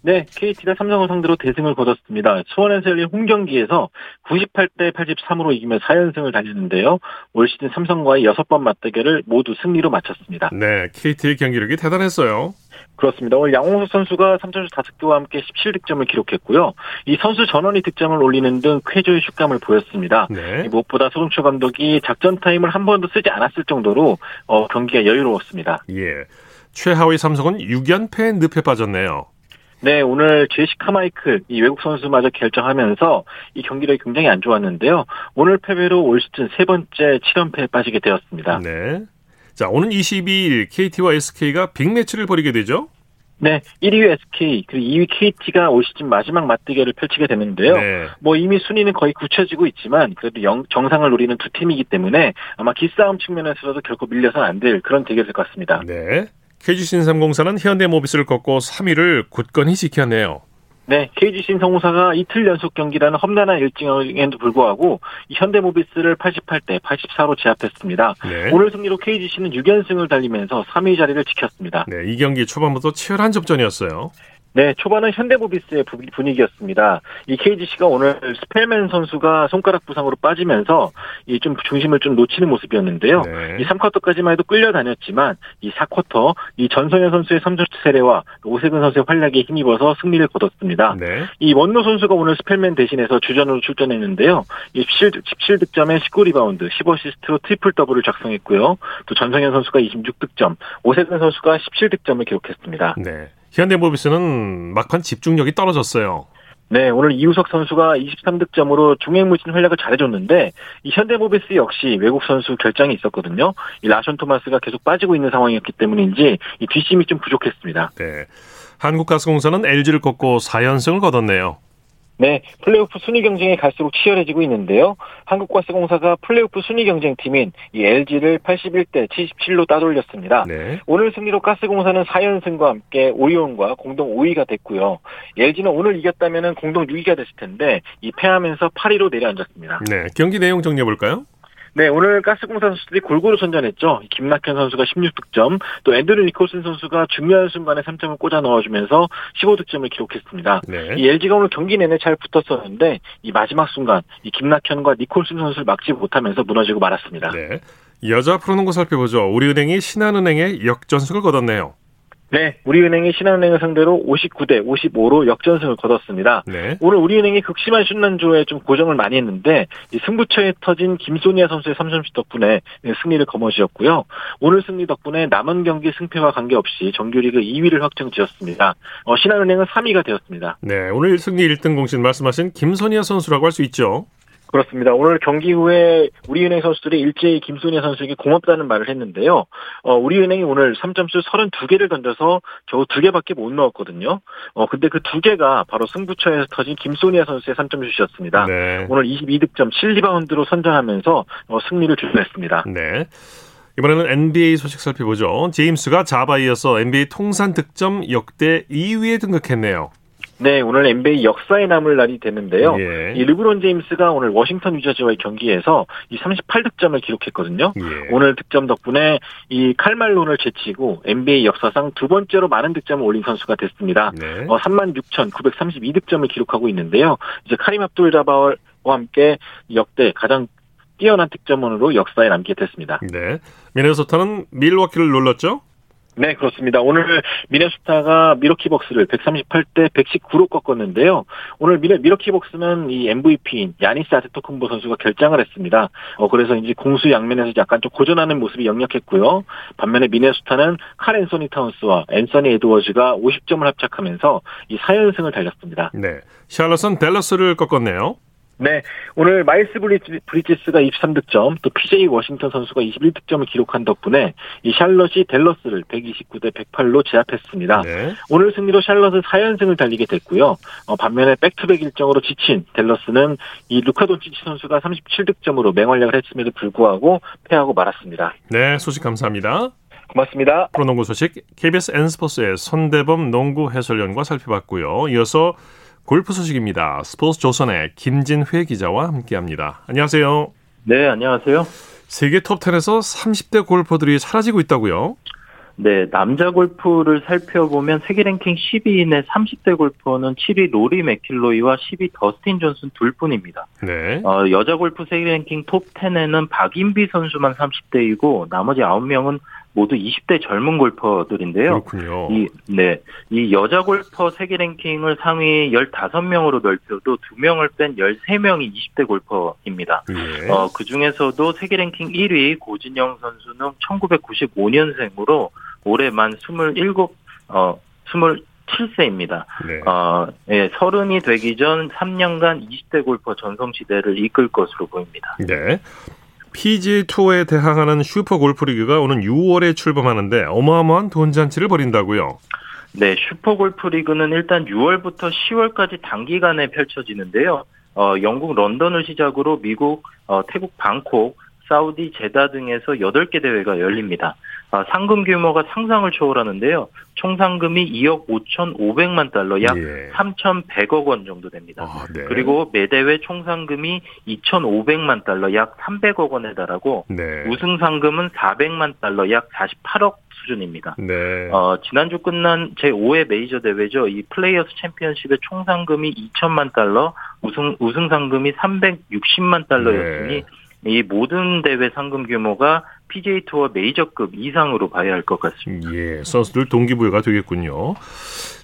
네, 0.01 0.25
KT가 0.35 0.75
삼성을 0.77 1.07
상대로 1.07 1.35
대승을 1.35 1.75
거뒀습니다. 1.75 2.43
수원에서 2.47 2.89
열린 2.91 3.07
홈경기에서 3.11 3.89
98대 4.29 4.93
83으로 4.93 5.51
이기며 5.55 5.79
4연승을 5.79 6.31
달리는데요. 6.31 6.99
올 7.33 7.47
시즌 7.47 7.69
삼성과의 7.73 8.23
6번 8.23 8.61
맞대결을 8.61 9.23
모두 9.25 9.55
승리로 9.61 9.89
마쳤습니다. 9.89 10.49
네, 10.53 10.89
KT의 10.93 11.37
경기력이 11.37 11.75
대단했어요. 11.77 12.53
그렇습니다. 12.95 13.37
오늘 13.37 13.53
양홍석 13.53 13.89
선수가 13.91 14.37
3점슛 14.37 14.69
5개와 14.71 15.11
함께 15.11 15.41
17득점을 15.41 16.07
기록했고요. 16.07 16.73
이 17.05 17.17
선수 17.21 17.45
전원이 17.45 17.81
득점을 17.81 18.21
올리는 18.21 18.61
등 18.61 18.81
쾌조의 18.85 19.21
슛감을 19.21 19.59
보였습니다. 19.59 20.27
네. 20.29 20.67
무엇보다 20.69 21.09
서동철 21.09 21.43
감독이 21.43 22.01
작전 22.05 22.39
타임을 22.39 22.69
한 22.69 22.85
번도 22.85 23.09
쓰지 23.13 23.29
않았을 23.29 23.65
정도로 23.65 24.17
어, 24.47 24.67
경기가 24.67 25.05
여유로웠습니다. 25.05 25.83
예. 25.91 26.25
최하위 26.71 27.17
삼성은 27.17 27.59
6연패 27.59 28.37
늪에 28.39 28.61
빠졌네요. 28.61 29.25
네, 29.81 30.01
오늘 30.01 30.47
제키 30.51 30.75
카마이클 30.79 31.41
이 31.47 31.61
외국 31.61 31.81
선수마저 31.81 32.29
결장하면서 32.33 33.23
이 33.53 33.61
경기력이 33.61 33.99
굉장히 34.03 34.27
안 34.27 34.41
좋았는데요. 34.41 35.05
오늘 35.35 35.57
패배로 35.57 36.03
올 36.03 36.21
시즌 36.21 36.49
세 36.57 36.65
번째 36.65 37.19
7연패에 37.19 37.69
빠지게 37.69 37.99
되었습니다. 37.99 38.59
네. 38.63 39.03
자, 39.55 39.69
오는 39.69 39.89
22일 39.89 40.67
KT와 40.69 41.13
SK가 41.13 41.71
빅매치를 41.71 42.25
벌이게 42.25 42.51
되죠? 42.51 42.89
네, 43.37 43.61
1위 43.83 44.11
SK 44.11 44.63
그리고 44.67 44.85
2위 44.85 45.07
KT가 45.11 45.69
올 45.69 45.83
시즌 45.83 46.07
마지막 46.07 46.45
맞대결을 46.45 46.93
펼치게 46.93 47.27
되는데요. 47.27 47.73
네. 47.75 48.07
뭐 48.19 48.35
이미 48.37 48.59
순위는 48.59 48.93
거의 48.93 49.11
굳혀지고 49.13 49.67
있지만 49.67 50.13
그래도 50.15 50.41
영, 50.43 50.63
정상을 50.69 51.09
노리는 51.09 51.35
두 51.37 51.49
팀이기 51.51 51.83
때문에 51.85 52.33
아마 52.57 52.73
기싸움 52.73 53.17
측면에서도 53.17 53.79
결코 53.81 54.05
밀려서는 54.07 54.47
안 54.47 54.59
될 54.59 54.79
그런 54.81 55.03
대결일 55.03 55.33
것 55.33 55.47
같습니다. 55.47 55.81
네. 55.85 56.27
KG 56.59 56.83
신삼공사는 56.85 57.57
현대모비스를 57.59 58.25
꺾고 58.25 58.59
3위를 58.59 59.25
굳건히 59.29 59.75
지켰네요. 59.75 60.41
네, 60.87 61.09
KGC 61.15 61.41
인삼공사가 61.43 62.13
이틀 62.13 62.45
연속 62.45 62.73
경기라는 62.73 63.17
험난한 63.17 63.59
일정에도 63.59 64.37
불구하고 64.37 64.99
현대모비스를 65.31 66.15
88대 66.15 66.79
84로 66.79 67.37
제압했습니다. 67.37 68.15
네. 68.23 68.51
오늘 68.51 68.71
승리로 68.71 68.97
KGC는 68.97 69.51
6연승을 69.51 70.09
달리면서 70.09 70.63
3위 70.63 70.97
자리를 70.97 71.23
지켰습니다. 71.25 71.85
네, 71.87 72.03
이 72.05 72.17
경기 72.17 72.45
초반부터 72.45 72.91
치열한 72.91 73.31
접전이었어요. 73.31 74.11
네, 74.55 74.73
초반은 74.77 75.11
현대모비스의 75.13 75.83
분위기였습니다. 76.13 77.01
이 77.27 77.35
KGC가 77.35 77.87
오늘 77.87 78.17
스펠맨 78.39 78.87
선수가 78.87 79.49
손가락 79.49 79.85
부상으로 79.85 80.15
빠지면서 80.21 80.91
이 81.27 81.39
좀 81.45 81.55
중심을 81.67 81.99
좀 81.99 82.15
놓치는 82.15 82.47
모습이었는데요. 82.49 83.21
네. 83.21 83.57
이 83.59 83.65
3쿼터까지만 83.65 84.31
해도 84.31 84.43
끌려다녔지만 84.45 85.35
이 85.61 85.71
4쿼터 85.71 86.35
이 86.57 86.69
전성현 86.69 87.11
선수의 87.11 87.41
3점 87.41 87.65
세례와 87.83 88.23
오세근 88.45 88.79
선수의 88.79 89.03
활약에 89.05 89.41
힘입어서 89.41 89.95
승리를 90.01 90.25
거뒀습니다. 90.29 90.95
네. 90.97 91.25
이 91.39 91.53
먼로 91.53 91.83
선수가 91.83 92.15
오늘 92.15 92.35
스펠맨 92.37 92.75
대신해서 92.75 93.19
주전으로 93.19 93.59
출전했는데요. 93.61 94.45
이 94.73 94.85
17, 94.87 95.21
17 95.25 95.59
득점에 95.59 95.99
19리바운드, 95.99 96.69
10어시스트로 96.69 97.41
트리플 97.43 97.73
더블을 97.73 98.01
작성했고요. 98.03 98.77
또 99.05 99.15
전성현 99.15 99.51
선수가 99.51 99.79
26득점, 99.81 100.55
오세근 100.83 101.19
선수가 101.19 101.57
17득점을 101.57 102.25
기록했습니다. 102.25 102.95
네. 103.03 103.27
현대모비스는 103.55 104.73
막판 104.73 105.01
집중력이 105.01 105.55
떨어졌어요. 105.55 106.27
네, 106.67 106.89
오늘 106.89 107.11
이우석 107.13 107.47
선수가 107.47 107.97
23득점으로 107.97 108.99
종횡무진 108.99 109.53
활약을 109.53 109.77
잘해줬는데 109.77 110.51
이 110.83 110.91
현대모비스 110.91 111.53
역시 111.55 111.97
외국 112.01 112.23
선수 112.23 112.57
결장이 112.57 112.93
있었거든요. 112.95 113.53
이 113.81 113.87
라숀 113.87 114.17
토마스가 114.17 114.59
계속 114.59 114.83
빠지고 114.83 115.15
있는 115.15 115.29
상황이었기 115.29 115.73
때문인지 115.73 116.37
이 116.59 116.67
뒷심이 116.69 117.05
좀 117.05 117.19
부족했습니다. 117.19 117.91
네, 117.97 118.25
한국가스공사는 118.79 119.65
LG를 119.65 120.01
꺾고 120.01 120.37
4연승을 120.37 120.99
거뒀네요. 121.01 121.57
네, 122.17 122.41
플레이오프 122.63 122.99
순위 122.99 123.21
경쟁이 123.21 123.57
갈수록 123.57 123.91
치열해지고 123.93 124.41
있는데요. 124.43 124.95
한국가스공사가 125.25 126.15
플레이오프 126.21 126.61
순위 126.61 126.85
경쟁 126.85 127.15
팀인 127.17 127.51
이 127.73 127.83
LG를 127.83 128.39
81대 128.39 129.09
77로 129.09 129.67
따돌렸습니다. 129.67 130.45
네. 130.47 130.79
오늘 130.85 131.11
승리로 131.13 131.41
가스공사는 131.41 132.03
4연승과 132.03 132.61
함께 132.65 133.09
오리온과 133.13 133.75
공동 133.75 134.15
5위가 134.15 134.47
됐고요. 134.47 134.99
LG는 135.37 135.71
오늘 135.71 135.97
이겼다면 135.97 136.55
공동 136.55 136.85
6위가 136.85 137.17
됐을 137.17 137.31
텐데 137.37 137.81
이 138.01 138.11
패하면서 138.15 138.69
8위로 138.69 139.11
내려앉았습니다. 139.11 139.81
네, 139.89 140.07
경기 140.15 140.39
내용 140.39 140.61
정리해 140.61 140.83
볼까요? 140.83 141.25
네, 141.77 141.89
오늘 141.89 142.21
가스공사 142.21 142.67
선수들이 142.67 143.01
골고루 143.01 143.35
선전했죠. 143.35 144.03
김낙현 144.09 144.55
선수가 144.55 144.85
16득점, 144.85 145.59
또 145.83 145.93
앤드류 145.93 146.23
니콜슨 146.23 146.63
선수가 146.63 147.07
중요한 147.09 147.49
순간에 147.49 147.81
3점을 147.81 148.17
꽂아 148.17 148.39
넣어주면서 148.39 149.09
15득점을 149.41 149.91
기록했습니다. 149.91 150.61
네. 150.69 150.95
이 150.97 151.09
LG가 151.09 151.35
오늘 151.35 151.49
경기 151.49 151.77
내내 151.77 151.97
잘 151.97 152.15
붙었었는데 152.15 152.99
이 153.23 153.31
마지막 153.33 153.67
순간 153.71 154.03
이 154.23 154.31
김낙현과 154.31 154.95
니콜슨 155.01 155.37
선수를 155.37 155.65
막지 155.65 155.91
못하면서 155.91 156.43
무너지고 156.43 156.79
말았습니다. 156.79 157.31
네. 157.31 157.59
여자 158.07 158.37
프로농구 158.37 158.71
살펴보죠. 158.71 159.29
우리은행이 159.33 159.81
신한은행에 159.81 160.65
역전승을 160.65 161.21
거뒀네요. 161.21 161.73
네, 162.31 162.57
우리은행이 162.65 163.13
신한은행을 163.17 163.59
상대로 163.59 164.03
59대 164.07 164.65
55로 164.65 165.27
역전승을 165.27 165.75
거뒀습니다. 165.77 166.43
네. 166.47 166.77
오늘 166.81 166.97
우리은행이 166.97 167.41
극심한 167.41 167.83
슛난조에 167.85 168.45
좀 168.45 168.59
고정을 168.59 168.95
많이 168.95 169.15
했는데 169.17 169.67
이 169.93 169.99
승부처에 170.05 170.53
터진 170.61 170.97
김소니아 170.97 171.47
선수의 171.47 171.75
3점슛 171.75 172.13
덕분에 172.13 172.61
승리를 173.03 173.25
거머쥐었고요. 173.25 174.05
오늘 174.39 174.61
승리 174.63 174.85
덕분에 174.87 175.27
남은 175.27 175.63
경기 175.63 175.91
승패와 175.97 176.31
관계없이 176.31 176.91
정규리그 176.95 177.39
2위를 177.39 177.81
확정지었습니다. 177.81 178.75
어, 179.05 179.15
신한은행은 179.15 179.65
3위가 179.65 180.05
되었습니다. 180.05 180.57
네, 180.61 180.89
오늘 180.89 181.17
승리 181.17 181.47
1등 181.47 181.75
공신 181.75 182.01
말씀하신 182.01 182.51
김소니아 182.51 183.03
선수라고 183.03 183.45
할 183.45 183.55
수 183.55 183.61
있죠. 183.63 184.05
그렇습니다. 184.47 184.93
오늘 184.93 185.19
경기 185.19 185.51
후에 185.51 186.09
우리은행 186.27 186.61
선수들이 186.61 186.99
일제히 186.99 187.39
김소니아 187.39 187.81
선수에게 187.81 188.15
고맙다는 188.15 188.67
말을 188.67 188.89
했는데요. 188.89 189.45
어, 189.83 189.95
우리은행이 189.95 190.43
오늘 190.43 190.75
3점수 190.75 191.23
32개를 191.23 191.89
던져서 191.89 192.41
겨우 192.67 192.85
2개밖에 192.85 193.35
못 193.35 193.51
넣었거든요. 193.51 194.21
어, 194.53 194.65
근데 194.67 194.87
그 194.89 194.99
2개가 194.99 195.67
바로 195.67 195.85
승부처에서 195.87 196.47
터진 196.51 196.75
김소니아 196.75 197.25
선수의 197.25 197.55
3점슛이었습니다. 197.55 198.47
네. 198.47 198.87
오늘 198.89 199.03
22득점 199.05 199.71
7리바운드로 199.71 200.47
선전하면서 200.47 201.25
어, 201.47 201.57
승리를 201.69 201.95
주도했습니다. 201.95 202.63
네. 202.73 203.07
이번에는 203.77 204.09
NBA 204.09 204.55
소식 204.57 204.79
살펴보죠. 204.79 205.49
제임스가 205.51 206.05
자바 206.05 206.37
이어서 206.39 206.79
NBA 206.79 207.09
통산 207.09 207.53
득점 207.53 208.09
역대 208.09 208.63
2위에 208.71 209.19
등극했네요. 209.19 209.91
네, 210.37 210.61
오늘 210.61 210.85
NBA 210.85 211.23
역사에 211.23 211.65
남을 211.65 211.95
날이 211.95 212.19
됐는데요. 212.19 212.75
예. 212.79 213.13
이 213.15 213.23
르브론 213.23 213.61
제임스가 213.61 214.11
오늘 214.11 214.29
워싱턴 214.29 214.75
유저지와의 214.75 215.17
경기에서 215.17 215.85
이 216.09 216.17
38득점을 216.17 217.01
기록했거든요. 217.01 217.73
예. 217.77 218.09
오늘 218.11 218.35
득점 218.35 218.67
덕분에 218.67 219.19
이 219.49 219.73
칼말론을 219.77 220.37
제치고 220.37 221.03
NBA 221.05 221.45
역사상 221.45 221.91
두 221.95 222.07
번째로 222.07 222.49
많은 222.49 222.73
득점을 222.73 223.03
올린 223.03 223.23
선수가 223.23 223.55
됐습니다. 223.55 224.11
네. 224.19 224.45
어, 224.47 224.57
36,932득점을 224.57 226.29
기록하고 226.31 226.67
있는데요. 226.69 227.17
이제 227.45 227.55
카림 227.57 227.81
압둘 227.81 228.11
자바와 228.11 228.55
함께 228.85 229.37
역대 229.73 230.11
가장 230.13 230.47
뛰어난 230.97 231.29
득점원으로 231.29 231.95
역사에 231.95 232.29
남게 232.29 232.53
됐습니다. 232.55 232.99
네. 233.11 233.39
미네소타는 233.73 234.45
밀워키를 234.51 235.07
눌렀죠? 235.07 235.61
네, 236.17 236.33
그렇습니다. 236.33 236.79
오늘 236.81 237.21
미네소타가 237.49 238.35
밀워키 238.39 238.69
벅스를 238.69 239.05
138대 239.07 239.89
119로 239.89 240.49
꺾었는데요. 240.49 241.25
오늘 241.59 241.79
밀워, 241.79 241.97
밀워키 241.97 242.31
벅스는 242.31 242.89
이 242.89 243.09
MVP인 243.09 243.75
야니스 243.81 244.15
아데토쿤보 244.15 244.67
선수가 244.69 244.95
결장을 244.97 245.37
했습니다. 245.39 245.89
어, 246.17 246.29
그래서 246.29 246.55
이제 246.55 246.73
공수 246.73 247.11
양면에서 247.11 247.51
약간 247.57 247.81
좀 247.81 247.91
고전하는 247.91 248.39
모습이 248.39 248.65
역력했고요. 248.65 249.43
반면에 249.77 250.07
미네소타는 250.07 250.77
칼 250.97 251.17
앤서니 251.17 251.49
타운스와 251.49 252.05
앤서니 252.09 252.49
에드워즈가 252.53 253.17
50점을 253.17 253.61
합작하면서 253.63 254.41
이 254.69 254.77
4연승을 254.77 255.33
달렸습니다. 255.33 255.91
네. 255.93 256.19
샬럿은 256.47 256.99
댈러스를 256.99 257.55
꺾었네요. 257.55 258.15
네, 258.57 258.81
오늘 259.15 259.43
마일스 259.43 259.79
브리지, 259.79 260.19
브리지스가 260.25 260.79
23득점, 260.79 261.57
또 261.61 261.69
PJ 261.71 262.07
워싱턴 262.07 262.49
선수가 262.49 262.81
21득점을 262.81 263.49
기록한 263.49 263.83
덕분에 263.83 264.33
이 264.63 264.71
샬럿이 264.71 265.25
댈러스를 265.27 265.83
129대 265.83 266.53
108로 266.53 267.03
제압했습니다. 267.05 267.81
네. 267.81 268.13
오늘 268.29 268.53
승리로 268.53 268.81
샬럿은 268.81 269.21
4연승을 269.21 269.77
달리게 269.77 270.05
됐고요. 270.05 270.55
어, 270.87 270.95
반면에 270.95 271.35
백투백 271.35 271.81
일정으로 271.81 272.21
지친 272.21 272.65
댈러스는 272.73 273.37
이 273.69 273.81
루카 273.81 274.05
돈치치 274.05 274.37
선수가 274.43 274.79
37득점으로 274.79 275.75
맹활약을 275.75 276.15
했음에도 276.15 276.51
불구하고 276.51 277.21
패하고 277.49 277.73
말았습니다. 277.73 278.35
네, 278.49 278.77
소식 278.79 279.03
감사합니다. 279.03 279.71
고맙습니다. 280.07 280.69
프로농구 280.71 281.03
소식 281.03 281.33
KBS 281.55 281.91
N스포츠의 281.93 282.57
손대범 282.57 283.31
농구 283.31 283.71
해설위원과 283.71 284.23
살펴봤고요. 284.23 285.09
이어서 285.09 285.55
골프 286.05 286.33
소식입니다. 286.33 287.01
스포츠 287.03 287.39
조선의 287.39 287.93
김진회 287.95 288.65
기자와 288.67 289.07
함께합니다. 289.07 289.81
안녕하세요. 289.87 290.51
네, 290.83 291.07
안녕하세요. 291.07 291.65
세계 292.07 292.41
톱10에서 292.41 292.99
30대 292.99 293.65
골퍼들이 293.65 294.19
사라지고 294.19 294.59
있다고요? 294.59 295.17
네, 295.77 296.07
남자 296.11 296.51
골프를 296.51 297.23
살펴보면 297.25 298.01
세계 298.05 298.21
랭킹 298.21 298.55
10위 298.55 298.86
내의 298.86 299.25
30대 299.25 299.75
골퍼는 299.75 300.35
7위 300.35 300.71
로리 300.71 301.01
맥킬로이와 301.01 301.77
10위 301.77 302.11
더스틴 302.13 302.59
존슨 302.59 302.91
둘뿐입니다. 302.93 303.65
네. 303.81 304.21
어, 304.23 304.49
여자 304.51 304.75
골프 304.75 305.05
세계 305.09 305.25
랭킹 305.25 305.63
톱 305.65 305.91
10에는 305.95 306.49
박인비 306.49 307.07
선수만 307.11 307.55
30대이고 307.55 308.47
나머지 308.49 308.81
9명은 308.81 309.39
모두 309.75 309.95
20대 309.95 310.41
젊은 310.41 310.77
골퍼들인데요. 310.77 311.83
그렇군요. 311.83 312.29
이, 312.31 312.47
네. 312.67 313.01
이 313.29 313.51
여자 313.51 313.81
골퍼 313.81 314.31
세계 314.31 314.55
랭킹을 314.55 315.17
상위 315.19 315.71
15명으로 315.71 316.63
넓혀도 316.63 317.17
2명을 317.17 317.69
뺀 317.77 317.95
13명이 317.97 318.71
20대 318.73 319.05
골퍼입니다. 319.05 320.03
예. 320.09 320.49
어, 320.49 320.69
그 320.73 320.85
중에서도 320.85 321.51
세계 321.53 321.75
랭킹 321.75 322.13
1위 322.13 322.57
고진영 322.57 323.17
선수는 323.19 323.73
1995년생으로 323.87 325.49
올해 325.83 326.09
만 326.09 326.33
27, 326.33 326.93
어, 327.49 327.79
27세입니다. 328.05 329.45
네. 329.67 329.81
어, 329.85 330.27
예, 330.49 330.71
서른이 330.79 331.19
되기 331.19 331.57
전 331.57 331.89
3년간 331.89 332.69
20대 332.69 333.03
골퍼 333.03 333.35
전성시대를 333.35 334.17
이끌 334.19 334.47
것으로 334.47 334.87
보입니다. 334.87 335.35
네. 335.39 335.79
PGA 336.55 337.03
투어에 337.07 337.43
대항하는 337.43 338.01
슈퍼 338.01 338.37
골프 338.37 338.63
리그가 338.63 339.01
오는 339.01 339.19
6월에 339.21 339.75
출범하는데 339.75 340.45
어마어마한 340.45 341.09
돈잔치를 341.09 341.67
벌인다고요. 341.67 342.39
네, 342.93 343.15
슈퍼 343.27 343.57
골프 343.57 343.87
리그는 343.87 344.31
일단 344.31 344.63
6월부터 344.63 345.29
10월까지 345.31 346.01
단기간에 346.01 346.67
펼쳐지는데요. 346.67 347.65
어, 347.95 348.13
영국 348.21 348.55
런던을 348.55 349.05
시작으로 349.05 349.59
미국, 349.61 350.03
어, 350.27 350.43
태국 350.47 350.77
방콕, 350.77 351.37
사우디, 351.67 352.13
제다 352.15 352.51
등에서 352.51 352.93
8개 352.93 353.41
대회가 353.41 353.79
열립니다. 353.79 354.35
아, 354.71 354.83
상금 354.89 355.23
규모가 355.23 355.63
상상을 355.69 356.09
초월하는데요. 356.11 356.89
총 357.15 357.37
상금이 357.37 357.91
2억 357.93 358.27
5,500만 358.27 359.31
달러, 359.31 359.61
약 359.61 359.77
예. 359.77 360.09
3,100억 360.13 361.05
원 361.05 361.25
정도 361.25 361.49
됩니다. 361.49 361.83
아, 361.87 362.05
네. 362.13 362.25
그리고 362.25 362.69
매 362.73 362.87
대회 362.87 363.19
총 363.19 363.43
상금이 363.43 364.01
2,500만 364.27 365.23
달러, 365.23 365.53
약 365.53 365.77
300억 365.77 366.29
원에 366.29 366.53
달하고 366.53 367.05
네. 367.09 367.45
우승 367.47 367.77
상금은 367.77 368.29
400만 368.29 368.95
달러, 368.99 369.29
약 369.31 369.49
48억 369.49 370.15
수준입니다. 370.41 370.95
네. 370.99 371.49
어, 371.51 371.77
지난주 371.81 372.19
끝난 372.19 372.73
제5회 372.75 373.29
메이저 373.29 373.59
대회죠. 373.59 374.07
이 374.07 374.23
플레이어스 374.29 374.69
챔피언십의 374.81 375.39
총 375.41 375.63
상금이 375.63 376.13
2천만 376.13 376.73
달러, 376.73 377.13
우승 377.41 377.75
우승 377.79 378.09
상금이 378.09 378.53
360만 378.53 379.67
달러였으니 379.67 380.33
네. 380.41 380.43
이 380.85 381.01
모든 381.01 381.61
대회 381.63 381.89
상금 381.95 382.27
규모가 382.27 382.83
PGA 383.07 383.45
투어 383.45 383.69
메이저급 383.73 384.31
이상으로 384.35 384.89
봐야 384.89 385.13
할 385.13 385.21
것 385.23 385.39
같습니다. 385.39 385.93
예, 385.93 386.23
선수들 386.23 386.67
동기부여가 386.69 387.21
되겠군요. 387.21 387.95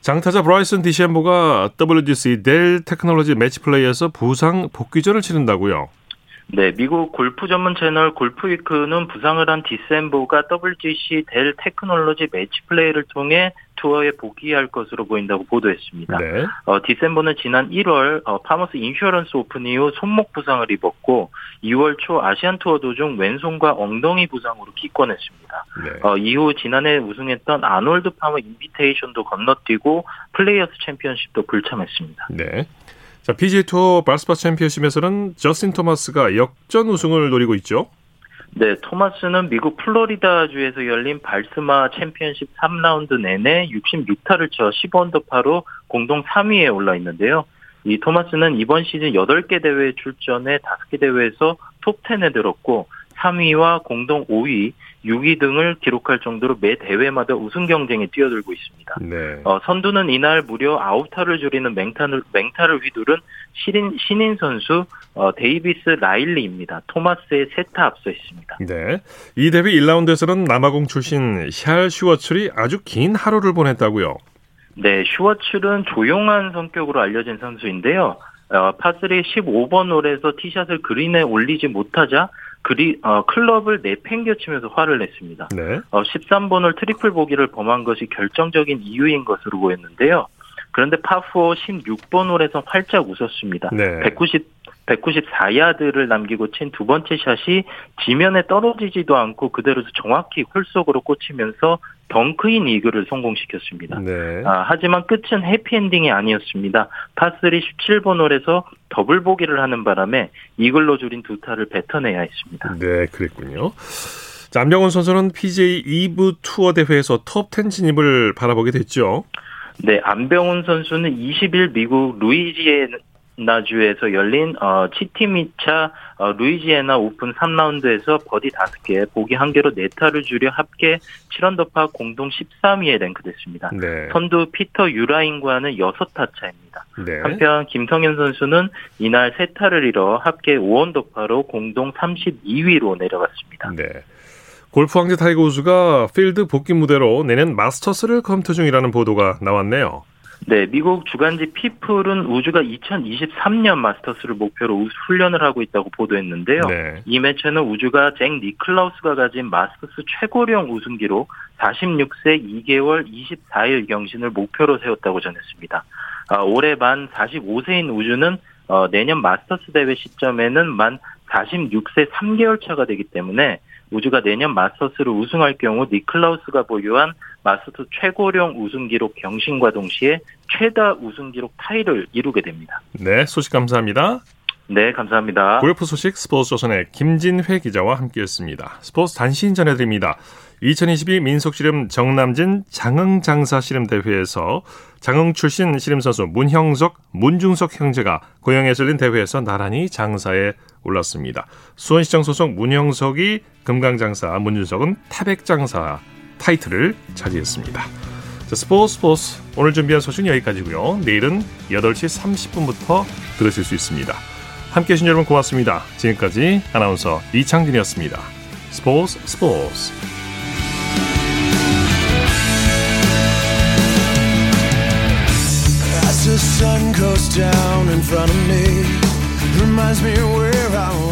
장타자 0.02 0.42
브라이슨 0.42 0.82
디섐보가 0.82 1.72
WGC 1.80 2.44
델 2.44 2.82
테크놀로지 2.86 3.36
매치 3.36 3.60
플레이에서 3.62 4.10
부상 4.10 4.70
복귀전을 4.74 5.22
치른다고요. 5.22 5.90
네, 6.54 6.74
미국 6.76 7.14
골프 7.14 7.48
전문 7.48 7.76
채널 7.76 8.14
골프위크는 8.14 9.08
부상을 9.08 9.50
한 9.50 9.64
디섐보가 9.64 10.44
WGC 10.52 11.24
델 11.30 11.54
테크놀로지 11.58 12.28
매치 12.32 12.52
플레이를 12.68 13.06
통해 13.14 13.54
투어에 13.82 14.12
복귀할 14.12 14.68
것으로 14.68 15.06
보인다고 15.06 15.46
보도했습니다. 15.46 16.18
네. 16.18 16.46
어, 16.66 16.82
디섐보는 16.86 17.36
지난 17.42 17.70
1월 17.72 18.22
어, 18.26 18.42
파머스 18.42 18.78
인슈어런스 18.78 19.36
오픈 19.36 19.66
이후 19.66 19.92
손목 19.96 20.32
부상을 20.34 20.70
입었고 20.72 21.32
2월 21.64 21.98
초 22.00 22.22
아시안 22.24 22.60
투어 22.60 22.80
도중 22.80 23.18
왼손과 23.18 23.74
엉덩이 23.74 24.28
부상으로 24.28 24.72
기권했습니다. 24.76 25.66
네. 25.84 26.00
어, 26.04 26.18
이후 26.18 26.54
지난해 26.54 26.98
우승했던 26.98 27.64
아놀드 27.64 28.12
파머 28.12 28.38
인비테이셔널도 28.38 29.24
건너뛰고 29.24 30.06
플레이어스 30.34 30.72
챔피언십도 30.86 31.46
불참했습니다. 31.48 32.28
네. 32.32 32.68
자, 33.24 33.34
PGA 33.34 33.64
투어 33.64 34.04
발스파 34.04 34.34
챔피언십에서는 34.34 35.36
저스틴 35.36 35.74
토마스가 35.74 36.36
역전 36.36 36.88
우승을 36.88 37.30
노리고 37.30 37.56
있죠. 37.56 37.90
네, 38.54 38.76
토마스는 38.82 39.50
미국 39.50 39.78
플로리다주에서 39.78 40.86
열린 40.86 41.22
발스마 41.22 41.90
챔피언십 41.92 42.50
3라운드 42.58 43.20
내내 43.20 43.70
66타를 43.70 44.52
쳐 44.52 44.70
10언더파로 44.70 45.64
공동 45.88 46.22
3위에 46.24 46.74
올라 46.74 46.96
있는데요. 46.98 47.46
이 47.86 47.98
토마스는 48.00 48.60
이번 48.60 48.84
시즌 48.84 49.14
8개 49.14 49.64
대회에 49.64 49.94
출전해 49.96 50.58
5개 50.58 51.00
대회에서 51.00 51.56
톱 51.82 52.04
10에 52.04 52.34
들었고 52.34 52.88
3위와 53.16 53.84
공동 53.84 54.26
5위, 54.26 54.74
6위 55.06 55.40
등을 55.40 55.76
기록할 55.82 56.20
정도로 56.20 56.58
매 56.62 56.76
대회마다 56.76 57.34
우승 57.34 57.66
경쟁에 57.66 58.08
뛰어들고 58.08 58.54
있습니다. 58.54 58.96
네. 59.02 59.42
어, 59.44 59.60
선두는 59.64 60.10
이날 60.10 60.44
무려 60.44 60.78
9타를 60.80 61.40
줄이는 61.40 61.74
맹타를, 61.74 62.22
맹타를 62.32 62.84
휘두른 62.84 63.18
신인, 63.54 63.98
신인 64.00 64.38
선수 64.40 64.86
어, 65.14 65.32
데이비스 65.36 65.90
라일리입니다. 66.00 66.82
토마스에 66.88 67.50
세 67.56 67.71
타 67.71 67.86
앞서 67.86 68.10
있습니다. 68.12 68.58
네. 68.62 69.02
이 69.36 69.52
대회 69.52 69.64
1라운드에서는 69.64 70.48
남아공 70.48 70.88
출신 70.88 71.50
샬 71.50 71.90
슈워젤이 71.90 72.52
아주 72.56 72.80
긴 72.86 73.16
하루를 73.16 73.54
보냈다고요. 73.54 74.18
네, 74.76 75.04
슈워젤은 75.06 75.86
조용한 75.94 76.52
성격으로 76.54 77.02
알려진 77.02 77.38
선수인데요. 77.40 78.18
어, 78.52 78.74
파3 78.78 79.22
15번 79.24 79.92
홀에서 79.92 80.34
티샷을 80.38 80.82
그린에 80.82 81.22
올리지 81.22 81.68
못하자 81.68 82.30
그리 82.62 83.00
어, 83.02 83.24
클럽을 83.26 83.80
내팽개치면서 83.82 84.68
화를 84.68 85.00
냈습니다. 85.00 85.50
네. 85.56 85.80
어, 85.92 86.04
13번을 86.04 86.80
트리플 86.80 87.12
보기를 87.12 87.48
범한 87.48 87.84
것이 87.84 88.08
결정적인 88.08 88.82
이유인 88.84 89.26
것으로 89.26 89.60
보였는데요. 89.60 90.28
그런데 90.72 90.98
파4 90.98 91.56
16번 91.56 92.30
홀에서 92.30 92.64
활짝 92.66 93.10
웃었습니다. 93.10 93.70
네. 93.74 94.00
190 94.02 94.46
194야드를 94.88 96.08
남기고 96.08 96.52
친 96.52 96.72
두 96.72 96.86
번째 96.86 97.18
샷이 97.18 97.64
지면에 98.06 98.44
떨어지지도 98.48 99.16
않고 99.16 99.50
그대로 99.50 99.84
정확히 100.02 100.44
홀 100.54 100.64
속으로 100.66 101.02
꽂히면서 101.02 101.80
덩크인 102.10 102.68
이글을 102.68 103.06
성공시켰습니다. 103.10 104.00
네. 104.00 104.44
아, 104.46 104.66
하지만 104.68 105.06
끝은 105.08 105.44
해피엔딩이 105.44 106.12
아니었습니다. 106.12 106.90
파3 107.16 107.62
17번 107.62 108.20
홀에서 108.20 108.66
더블 108.90 109.22
보기를 109.24 109.62
하는 109.62 109.84
바람에 109.84 110.30
이글로 110.58 110.98
줄인 110.98 111.24
두 111.24 111.40
타를 111.40 111.68
뱉어내야 111.70 112.20
했습니다. 112.22 112.76
네, 112.80 113.06
그랬군요. 113.08 113.72
자, 114.50 114.62
안병훈 114.62 114.90
선수는 114.90 115.32
PGA 115.32 115.84
2부 115.84 116.38
투어 116.42 116.74
대회에서 116.74 117.24
톱10 117.24 117.70
진입을 117.70 118.34
바라보게 118.36 118.72
됐죠. 118.72 119.24
네, 119.84 120.02
안병훈 120.04 120.64
선수는 120.66 121.16
20일 121.18 121.72
미국 121.72 122.20
루이지애나 122.20 122.98
나주에서 123.46 124.14
열린 124.14 124.56
어, 124.62 124.88
치티미차 124.98 125.92
어, 126.18 126.32
루이지애나 126.34 126.98
오픈 126.98 127.34
3라운드에서 127.34 128.26
버디 128.28 128.50
5개, 128.50 129.12
보기 129.14 129.36
1개로 129.36 129.76
4타를 129.76 130.24
줄여 130.24 130.50
합계 130.52 131.00
7언더파 131.30 131.94
공동 131.94 132.30
13위에 132.30 133.00
랭크됐습니다. 133.00 133.72
네. 133.74 134.10
선두 134.12 134.48
피터 134.52 134.92
유라인과는 134.92 135.76
6타 135.76 136.30
차입니다. 136.40 136.86
네. 137.06 137.20
한편 137.22 137.66
김성현 137.66 138.16
선수는 138.16 138.70
이날 139.00 139.34
3타를 139.34 139.88
잃어 139.88 140.18
합계 140.18 140.58
5언더파로 140.58 141.48
공동 141.48 141.92
32위로 141.94 142.98
내려갔습니다. 142.98 143.72
네. 143.76 144.04
골프 144.72 144.98
황제 144.98 145.18
타이거 145.18 145.42
우즈가 145.42 146.08
필드 146.16 146.48
복귀 146.48 146.74
무대로 146.74 147.24
내년 147.24 147.56
마스터스를 147.56 148.22
검토 148.22 148.54
중이라는 148.54 148.92
보도가 148.92 149.40
나왔네요. 149.42 150.04
네, 150.48 150.66
미국 150.66 151.06
주간지 151.06 151.52
피플은 151.54 152.26
우주가 152.26 152.62
2023년 152.62 153.78
마스터스를 153.78 154.36
목표로 154.36 154.88
훈련을 155.08 155.42
하고 155.44 155.62
있다고 155.62 155.92
보도했는데요. 155.92 156.62
네. 156.68 157.02
이 157.06 157.20
매체는 157.20 157.62
우주가 157.62 158.14
잭 158.18 158.40
니클라우스가 158.40 159.16
가진 159.16 159.50
마스터스 159.50 159.94
최고령 160.20 160.72
우승 160.72 160.98
기록 160.98 161.30
46세 161.60 162.66
2개월 162.66 163.08
24일 163.08 163.88
경신을 163.88 164.32
목표로 164.32 164.80
세웠다고 164.80 165.20
전했습니다. 165.20 165.84
아, 166.30 166.42
올해 166.42 166.76
만 166.76 167.08
45세인 167.10 167.96
우주는 167.96 168.38
어, 168.68 168.88
내년 168.90 169.22
마스터스 169.22 169.72
대회 169.74 169.94
시점에는 169.94 170.68
만 170.72 170.98
46세 171.30 172.10
3개월 172.10 172.66
차가 172.66 172.86
되기 172.86 173.04
때문에 173.04 173.60
우주가 173.92 174.22
내년 174.22 174.54
마스터스를 174.54 175.10
우승할 175.10 175.58
경우 175.58 175.86
니클라우스가 175.92 176.64
보유한 176.64 177.14
마스터스 177.44 177.90
최고령 178.00 178.56
우승 178.58 178.88
기록 178.88 179.16
경신과 179.16 179.72
동시에 179.72 180.20
최다 180.52 180.94
우승 180.94 181.32
기록 181.32 181.54
타이를 181.58 182.08
이루게 182.14 182.42
됩니다. 182.42 182.82
네, 182.94 183.26
소식 183.26 183.52
감사합니다. 183.52 184.22
네, 184.68 184.94
감사합니다. 184.94 185.60
골프 185.60 185.86
소식 185.86 186.16
스포츠조선의 186.16 186.88
김진회 186.94 187.60
기자와 187.60 187.96
함께했습니다. 187.96 188.78
스포츠 188.80 189.16
단신 189.16 189.54
전해드립니다. 189.54 190.18
2022 190.62 191.20
민속씨름 191.20 191.90
정남진 191.90 192.64
장흥장사 192.70 193.60
씨름 193.60 193.88
대회에서 193.88 194.62
장흥 195.02 195.34
출신 195.34 195.78
씨름선수 195.80 196.28
문형석, 196.28 196.96
문중석 197.12 197.80
형제가 197.80 198.22
고영에서 198.42 198.84
열린 198.84 198.98
대회에서 198.98 199.42
나란히 199.42 199.90
장사에 199.90 200.54
올랐습니다. 200.84 201.48
수원시청 201.76 202.22
소속 202.22 202.52
문형석이 202.52 203.42
금강장사, 203.64 204.38
문준석은 204.40 204.96
태백장사 205.10 206.00
타이틀을 206.38 206.96
차지했습니다. 207.16 207.82
자, 208.48 208.56
스포츠 208.56 208.94
스포츠 208.96 209.42
오늘 209.58 209.74
준비한 209.74 210.02
소식은 210.02 210.30
여기까지고요. 210.30 211.02
내일은 211.04 211.42
8시 211.70 212.22
30분부터 212.22 213.04
들으실 213.40 213.64
수 213.64 213.74
있습니다. 213.74 214.14
함께해 214.72 214.96
주신 214.96 215.08
여러분 215.08 215.26
고맙습니다. 215.26 215.82
지금까지 215.98 216.62
아나운서 216.74 217.22
이창진이었습니다. 217.34 218.20
스포츠 218.70 219.20
스포츠 219.26 220.21
down 227.36 227.88
in 227.88 228.02
front 228.02 228.30
of 228.30 228.48
me 228.48 228.84
reminds 229.62 230.02
me 230.02 230.12
where 230.12 230.70
I 230.76 230.90
was. 231.06 231.11